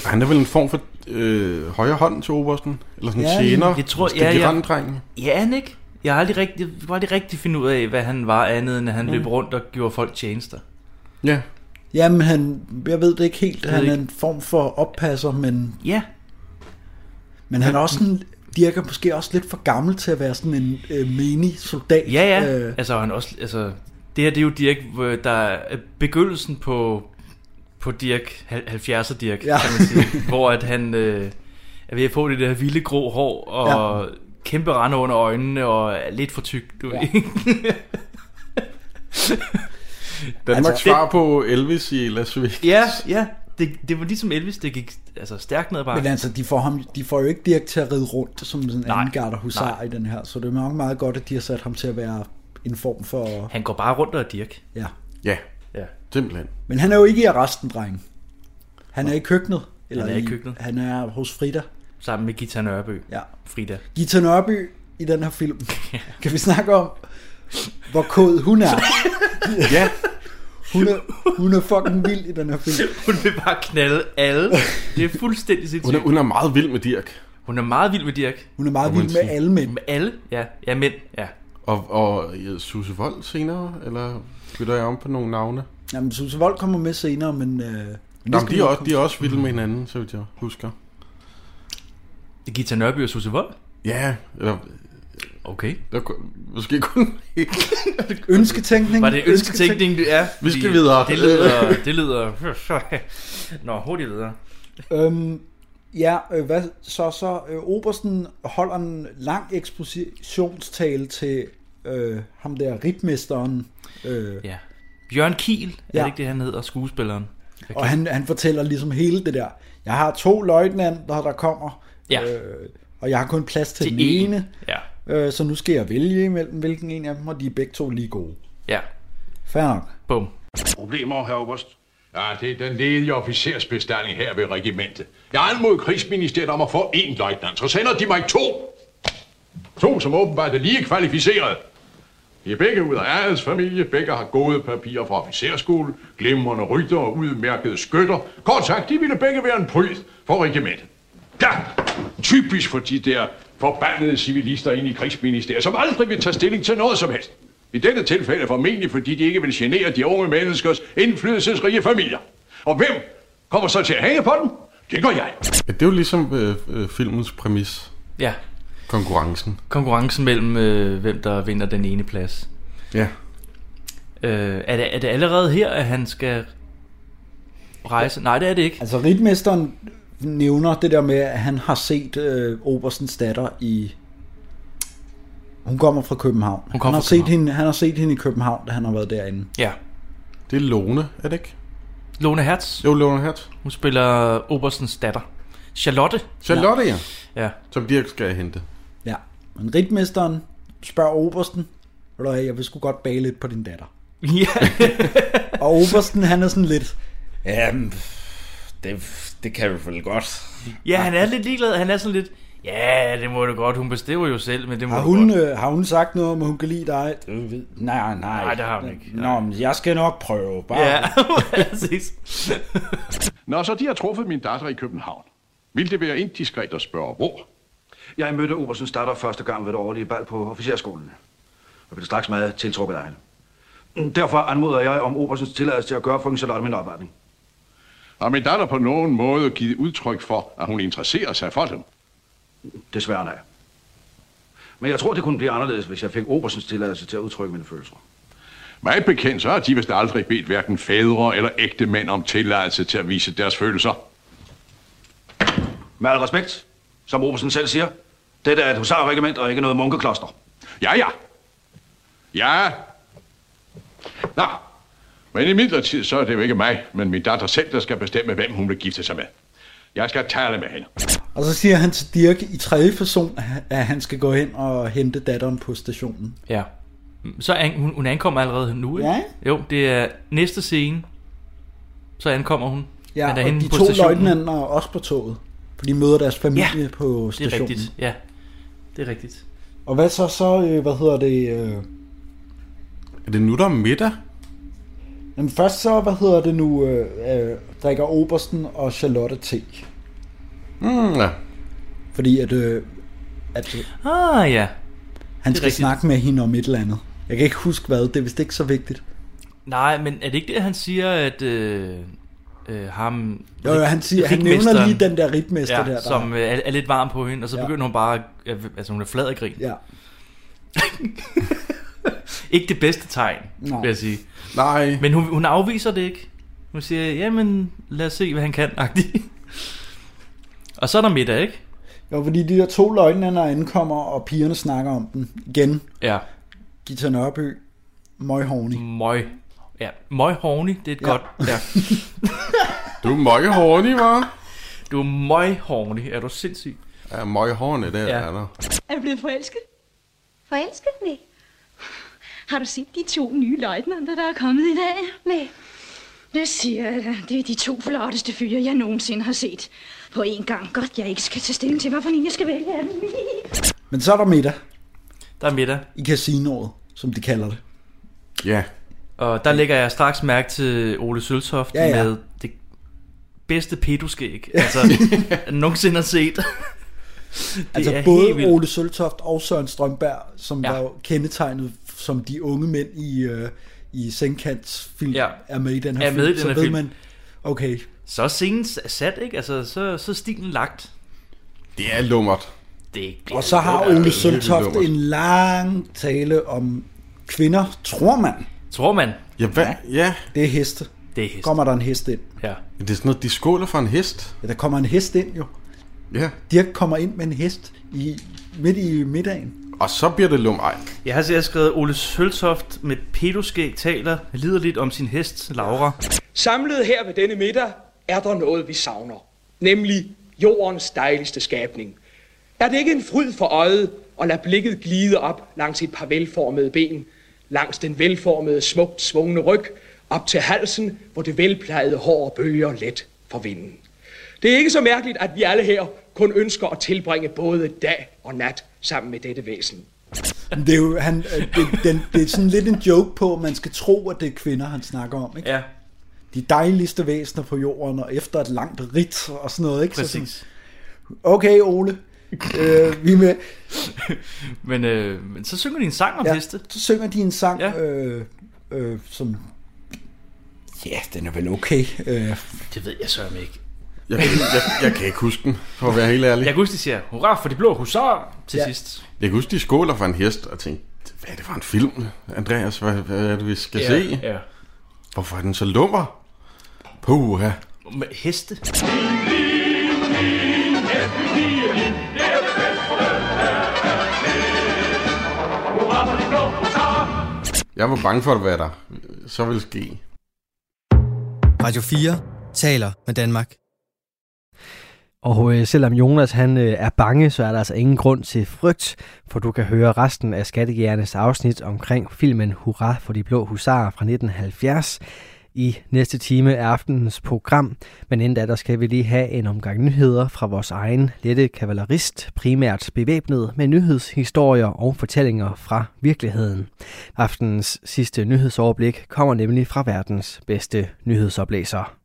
[0.06, 2.82] Han er vel en form for øh, højre hånd til obersten?
[2.98, 3.74] Eller sådan en Ja, tjener?
[3.78, 4.48] jeg tror- Skal ja, de ja.
[5.18, 5.76] Ja, han ikke.
[6.04, 8.80] Jeg har aldrig rigtig, jeg kunne aldrig rigtig finde ud af, hvad han var andet,
[8.80, 9.12] end at han Mm.
[9.12, 10.58] løb rundt og gjorde folk tjenester.
[11.24, 11.41] Ja.
[11.93, 13.66] Jamen, han, jeg ved det ikke helt.
[13.66, 13.93] Han er ikke.
[13.93, 15.76] en form for oppasser, men...
[15.86, 16.02] Ja.
[17.50, 18.22] Men han er også sådan...
[18.56, 22.14] Dirk er måske også lidt for gammel til at være sådan en øh, menig soldat.
[22.14, 22.58] Ja, ja.
[22.60, 22.74] Øh.
[22.78, 23.72] Altså, han også, altså,
[24.16, 24.78] det her det er jo Dirk,
[25.24, 27.04] der er begyndelsen på,
[27.80, 29.58] på Dirk, 70'er Dirk, ja.
[29.60, 30.22] kan man sige.
[30.30, 31.32] hvor at han øh,
[31.88, 34.10] er ved at få det der vilde grå hår, og ja.
[34.50, 37.00] Kæmpe rande under øjnene, og er lidt for tyk, du Ja.
[40.47, 42.62] Danmarks Altså, svar på Elvis i Las Vegas.
[42.64, 43.28] Ja, ja.
[43.58, 46.04] Det, det var ligesom Elvis, det gik altså, stærkt ned ad bakken.
[46.04, 48.62] Men altså, de får, ham, de får jo ikke Dirk til at ride rundt som
[48.64, 49.82] sådan en Nej, anden garder husar nej.
[49.82, 50.24] i den her.
[50.24, 52.24] Så det er nok meget godt, at de har sat ham til at være
[52.66, 53.47] en form for...
[53.52, 54.62] Han går bare rundt og er Dirk.
[54.76, 54.86] Ja.
[55.24, 55.38] Ja,
[55.76, 55.84] Ja.
[56.14, 56.47] simpelthen.
[56.68, 58.04] Men han er jo ikke i arresten, dreng.
[58.91, 59.62] Han er i køkkenet.
[59.89, 60.56] Eller Han er i køkkenet.
[60.60, 61.62] Han er hos Frida.
[62.00, 63.02] Sammen med Gita Nørby.
[63.12, 63.20] Ja.
[63.45, 63.78] Frida.
[63.95, 64.70] Gita Nørby
[65.00, 65.60] i den her film.
[66.22, 66.89] Kan vi snakke om,
[67.91, 68.80] hvor kod hun er?
[69.78, 69.89] ja.
[70.74, 70.97] Hun er,
[71.38, 72.89] hun er fucking vild i den her film.
[73.06, 74.52] Hun vil bare knalde alle.
[74.95, 75.86] Det er fuldstændig sindssygt.
[75.86, 77.22] Hun er, hun er meget vild med Dirk.
[77.43, 78.47] Hun er meget vild med Dirk.
[78.58, 79.30] Hun er meget vild med sige.
[79.30, 79.72] alle mænd.
[79.72, 80.12] Med alle?
[80.32, 81.28] Ja, ja mænd, ja.
[81.64, 83.74] Og, og ja, Susse Vold senere?
[83.86, 84.22] Eller
[84.58, 85.64] bytter jeg om på nogle navne?
[85.93, 87.62] Jamen, Susse Vold kommer med senere, men...
[87.62, 87.88] Øh, men
[88.24, 90.22] det Nå, skal de, er også, de er også vilde med hinanden, så vidt jeg
[90.36, 90.70] husker.
[92.50, 93.54] Det er Gita Nørby og Susse Vold?
[93.86, 94.58] Ja, eller...
[95.43, 95.76] Okay.
[95.91, 96.18] Der, kunne-
[96.56, 97.20] måske kun...
[98.28, 99.02] Ønsketænkning.
[99.02, 100.28] Var det ønsketænkning, det er?
[100.41, 101.06] Vi skal videre.
[101.08, 101.74] Det lyder...
[101.86, 102.32] Det lyder...
[103.66, 104.32] Nå, hurtigt videre.
[104.91, 105.39] Øhm,
[105.93, 107.39] ja, øh, hvad så så?
[107.50, 111.45] Øh, Obersten holder en lang ekspositionstale til
[111.86, 113.68] øh, ham der, ritmesteren.
[114.06, 114.56] Øh, Ja.
[115.10, 116.00] Bjørn Kiel, er Ja.
[116.00, 117.28] det ikke det, han hedder, skuespilleren?
[117.76, 119.47] Og han, han fortæller ligesom hele det der.
[119.86, 121.84] Jeg har to løjtnanter, der kommer.
[122.10, 122.24] Ja.
[122.24, 124.47] Øh, og jeg har kun plads til, Til den ene.
[124.68, 124.78] Ja.
[125.07, 127.74] Øh, så nu skal jeg vælge imellem, hvilken en af dem, og de er begge
[127.74, 128.36] to lige gode.
[128.68, 128.80] Ja.
[129.45, 129.84] Fair nok.
[130.07, 130.28] Bum.
[130.76, 131.68] Problemer, herr Oberst?
[132.16, 135.05] Ja, det er den ledige officersbestilling her ved regimentet.
[135.34, 138.76] Jeg har anmodet krigsministeriet om at få én løjtnant, så sender de mig to.
[139.82, 141.55] To, som åbenbart er lige kvalificerede.
[142.45, 147.18] De er begge ud af adelsfamilie, begge har gode papirer fra officerskole, glimrende rytter og
[147.18, 148.20] udmærkede skytter.
[148.43, 149.95] Kort sagt, de ville begge være en pryd
[150.28, 150.86] for regimentet.
[151.42, 151.50] Ja,
[152.22, 153.28] typisk for de der
[153.58, 157.32] forbandede civilister inde i krigsministeriet, som aldrig vil tage stilling til noget som helst.
[157.74, 162.18] I dette tilfælde formentlig, fordi de ikke vil genere de unge menneskers indflydelsesrige familier.
[162.66, 162.92] Og hvem
[163.50, 164.52] kommer så til at hænge på dem?
[164.92, 165.34] Det gør jeg.
[165.68, 167.92] Ja, det er jo ligesom øh, øh, filmens præmis.
[168.20, 168.34] Ja.
[168.88, 169.60] Konkurrencen.
[169.70, 172.50] Konkurrencen mellem, øh, hvem der vinder den ene plads.
[172.94, 173.08] Ja.
[174.24, 176.46] Øh, er, det, er det allerede her, at han skal
[177.92, 178.22] rejse?
[178.22, 178.78] Nej, det er det ikke.
[178.82, 179.74] Altså, ritmesteren
[180.20, 183.93] nævner det der med, at han har set øh, Oberstens datter i...
[185.63, 186.61] Hun kommer fra København.
[186.72, 187.39] Hun kommer han, har fra set København.
[187.39, 189.45] hende, han har set hende i København, da han har været derinde.
[189.57, 189.72] Ja.
[190.51, 191.55] Det er Lone, er det ikke?
[192.20, 192.84] Lone Hertz.
[192.84, 193.41] Jo, Lone Hertz.
[193.63, 195.22] Hun spiller Oberstens datter.
[195.76, 196.20] Charlotte.
[196.41, 196.95] Charlotte, ja.
[197.36, 197.49] Ja.
[197.72, 198.61] Som Dirk skal hente.
[199.05, 199.15] Ja,
[199.55, 200.41] men ritmesteren
[200.84, 201.67] spørger Obersten,
[202.17, 203.86] ved du jeg vil sgu godt bage lidt på din datter.
[204.24, 204.47] Ja.
[205.61, 206.95] og Obersten, han er sådan lidt,
[207.45, 207.93] Jamen,
[208.84, 209.03] det,
[209.44, 210.46] det kan vi vel godt.
[210.86, 211.76] Ja, han er lidt ligeglad.
[211.78, 212.32] Han er sådan lidt,
[212.64, 213.78] Ja, det må du godt.
[213.78, 215.42] Hun bestemmer jo selv, men det må Har hun, godt.
[215.42, 217.16] øh, har hun sagt noget om, at hun kan lide dig?
[217.28, 218.44] Du ved, nej, nej.
[218.44, 219.02] Nej, det har hun ikke.
[219.14, 220.64] Nå, men jeg skal nok prøve.
[220.64, 220.80] Bare.
[220.80, 221.02] Ja,
[221.72, 222.14] præcis.
[223.46, 225.24] Når så de har truffet min datter i København,
[225.74, 227.42] vil det være indiskret at spørge, hvor?
[228.18, 231.12] Jeg mødte Obersens datter første gang ved det årlige bal på officerskolen.
[231.92, 234.16] Jeg blev straks meget tiltrukket af hende.
[234.16, 237.12] Derfor anmoder jeg om Obersens tilladelse til at gøre frøken Charlotte min opvartning.
[238.22, 241.84] Har min datter på nogen måde givet udtryk for, at hun interesserer sig for dem?
[242.93, 243.38] Desværre nej.
[244.80, 247.51] Men jeg tror, det kunne blive anderledes, hvis jeg fik Obersens tilladelse til at udtrykke
[247.51, 247.95] mine følelser.
[248.82, 252.84] Mig bekendt, så har de vist aldrig bedt hverken fædre eller ægte mænd om tilladelse
[252.84, 253.93] til at vise deres følelser.
[255.99, 256.65] Med al respekt,
[257.05, 257.88] som Obersen selv siger,
[258.45, 260.36] dette er et husarregiment og ikke noget munkekloster.
[260.82, 261.07] Ja, ja.
[262.34, 262.72] Ja.
[264.36, 264.45] Nå,
[265.34, 267.98] men i midlertid, så er det jo ikke mig, men min datter selv, der skal
[267.98, 269.24] bestemme, hvem hun vil gifte sig med.
[269.96, 270.86] Jeg skal tale med hende.
[271.36, 274.90] Og så siger han til Dirk i tredje person, at han skal gå hen og
[274.90, 276.36] hente datteren på stationen.
[276.50, 276.64] Ja.
[277.40, 279.10] Så an, hun, hun ankommer allerede nu, ikke?
[279.10, 279.22] Ja.
[279.46, 281.02] Jo, det er næste scene.
[282.18, 282.86] Så ankommer hun.
[283.16, 284.24] Ja, er og de på to stationen.
[284.24, 285.36] løjtnanter er også på toget.
[285.78, 287.70] For de møder deres familie Ja, på Det er stationen.
[287.70, 288.14] rigtigt, ja.
[288.96, 289.46] Det er rigtigt.
[289.86, 291.50] Og hvad så, så øh, hvad hedder det...
[291.50, 291.74] Øh...
[293.28, 294.12] Er det nu, der er middag?
[295.40, 297.08] Men først så, hvad hedder det nu, øh,
[297.50, 299.62] øh, drikker Obersten og Charlotte te.
[300.80, 301.30] Mm, ja.
[302.14, 302.84] Fordi at, øh,
[303.56, 304.68] at øh, Ah, ja.
[305.42, 305.76] han skal rigtigt.
[305.76, 306.98] snakke med hende om et eller andet.
[307.30, 309.04] Jeg kan ikke huske hvad, det er vist ikke så vigtigt.
[309.66, 311.90] Nej, men er det ikke det, han siger, at øh,
[312.70, 313.44] øh, ham...
[313.66, 316.40] Jo, jo, han siger- han nævner lige den der ritmester ja, der, der- som øh,
[316.40, 317.66] er, er lidt varm på hende, og så Ja.
[317.66, 318.22] begynder hun bare...
[318.78, 319.54] Altså, hun er flad af grin.
[319.60, 319.74] Ja.
[322.52, 323.80] ikke det bedste tegn, Nej.
[323.82, 324.18] vil jeg sige.
[324.56, 324.97] Nej.
[325.02, 326.30] Men hun, hun afviser det ikke.
[326.72, 329.18] Hun siger, jamen, lad os se, hvad han kan, agtigt.
[330.78, 331.60] Og så er der middag, ikke?
[332.12, 335.82] Jo, fordi de der to løjtnanter ankommer, og pigerne snakker om den igen.
[336.02, 336.18] Ja.
[336.86, 337.58] Gita Nørby,
[338.18, 338.76] Møg Horny.
[338.80, 339.28] Møg.
[339.80, 341.12] Ja, møg horny, det er et Ja.
[341.12, 341.18] ja.
[341.18, 341.22] godt...
[341.47, 341.60] Ja.
[343.04, 344.38] Du er møg horny, var?
[344.91, 346.78] Du er møg horny, er du sindssyg?
[347.12, 348.00] Ja, møg horny, det Ja.
[348.10, 348.45] er der.
[348.89, 349.60] Er du blevet forelsket?
[350.50, 350.88] Forelsket?
[351.06, 351.18] Nej.
[352.50, 354.95] Har du set de to nye løjtnanter, der er kommet i dag?
[355.26, 355.47] Nej.
[356.34, 357.16] Det siger jeg da.
[357.30, 359.70] Det er de to flotteste fyre, jeg nogensinde har set.
[360.14, 360.70] På en gang.
[360.74, 363.02] Godt, jeg ikke skal tage stilling til, hvorfor en jeg skal vælge af dem.
[363.89, 364.54] Men så er der middag.
[365.41, 365.80] Der er middag.
[365.95, 367.58] I casinoet, som de kalder det.
[368.45, 368.64] Ja.
[369.18, 372.04] Og der lægger jeg straks mærke til Ole Søltoft Ja, ja.
[372.04, 372.52] med det
[373.47, 374.80] bedste pedoskæg, altså
[375.52, 376.36] nogensinde har set.
[377.56, 378.50] det altså er både helt vildt.
[378.52, 380.72] Ole Søltoft og Søren Strømberg, som Ja.
[380.72, 383.50] var kendetegnet som de unge mænd i, øh,
[383.93, 385.28] i Senkants film, Ja.
[385.47, 386.22] er med i den her Er film.
[386.22, 386.74] med i den så her ved film.
[386.74, 386.91] man,
[387.43, 389.38] okay, Så er scenen sat, ikke?
[389.38, 390.91] Altså, så, så er stilen lagt.
[391.78, 392.54] Det er lummert.
[392.93, 396.84] Det og så har er Ole Søltoft en lang tale om
[397.28, 398.34] kvinder, tror man.
[398.72, 399.10] Tror man?
[399.39, 399.66] Ja, hvad?
[399.91, 400.14] Ja.
[400.36, 400.86] Det er heste.
[401.16, 401.41] Det er heste.
[401.41, 402.20] Kommer der en hest ind?
[402.43, 402.54] Ja.
[402.80, 404.36] Det er sådan noget, de skåler for en hest.
[404.43, 405.45] Ja, der kommer en hest ind jo.
[406.14, 406.30] Ja.
[406.52, 408.18] Dirk kommer ind med en hest i,
[408.60, 409.54] midt i middagen.
[409.80, 410.56] Og så bliver det lum.
[410.56, 410.76] Ej.
[411.06, 415.92] Jeg har, jeg har skrevet, Ole Søltoft med pedoskæg taler liderligt om sin hest, Laura.
[416.34, 417.72] Samlet her ved denne middag
[418.08, 419.26] er der noget, vi savner.
[419.60, 421.96] Nemlig jordens dejligste skabning.
[422.60, 426.06] Er det ikke en fryd for øjet at lade blikket glide op langs et par
[426.06, 427.06] velformede ben,
[427.50, 429.64] langs den velformede, smukt svungne ryg,
[430.10, 433.74] op til halsen, hvor det velplejede hår bølger let for vinden.
[434.42, 435.86] Det er ikke så mærkeligt, at vi alle her
[436.20, 439.86] kun ønsker at tilbringe både dag og nat sammen med dette væsen.
[440.49, 443.41] Det er jo han, øh, det, den, det er sådan lidt en joke på, at
[443.41, 445.38] man skal tro, at det er kvinder, han snakker om.
[445.38, 445.49] Ikke?
[445.49, 445.61] Ja.
[446.34, 449.84] De dejligste væsener på jorden, og efter et langt rit og sådan noget.
[449.84, 449.95] Ikke?
[449.95, 450.30] Så Præcis.
[450.30, 451.97] sådan, okay, Ole,
[452.59, 453.36] øh, vi med.
[454.70, 456.59] Men, øh, men så synger de en sang om Ja, heste.
[456.70, 457.80] Så synger de en sang, ja.
[457.80, 458.26] øh,
[458.72, 459.38] øh, som...
[460.86, 461.86] Ja, den er vel okay.
[462.05, 462.38] Øh,
[462.74, 463.59] Det ved jeg så ikke.
[464.10, 466.45] Jeg, kan- jeg, jeg kan ikke huske den, for at være helt ærlig.
[466.45, 468.66] Jeg kan huske, de siger, hurra for de blå husar til Ja.
[468.66, 469.05] sidst.
[469.22, 470.86] Jeg kan huske, de skåler for en hest, og tænkte,
[471.20, 472.05] hvad er det for en film,
[472.36, 472.78] Andreas?
[472.78, 474.20] Hvad, hvad er det, vi skal Ja, se?
[474.24, 474.38] ja.
[475.14, 476.20] Hvorfor er den så lummer?
[477.01, 477.49] Puha.
[477.93, 478.57] Med heste.
[487.76, 488.70] Jeg var bange for, at hvad der
[489.28, 490.01] så ville ske.
[491.64, 492.20] Radio 4
[492.53, 493.53] taler med Danmark.
[495.24, 498.45] Og øh, selvom Jonas han øh, er bange, så er der altså ingen grund til
[498.45, 498.95] frygt,
[499.28, 503.91] for du kan høre resten af Skattegjernes afsnit omkring filmen Hurra for de blå husarer
[503.91, 504.99] fra 1970
[505.53, 507.78] i næste time af aftenens program.
[508.09, 511.47] Men inden da, der skal vi lige have en omgang nyheder fra vores egen lette
[511.47, 516.67] kavalerist, primært bevæbnet med nyhedshistorier og fortællinger fra virkeligheden.
[517.17, 521.99] Aftenens sidste nyhedsoverblik kommer nemlig fra verdens bedste nyhedsoplæser.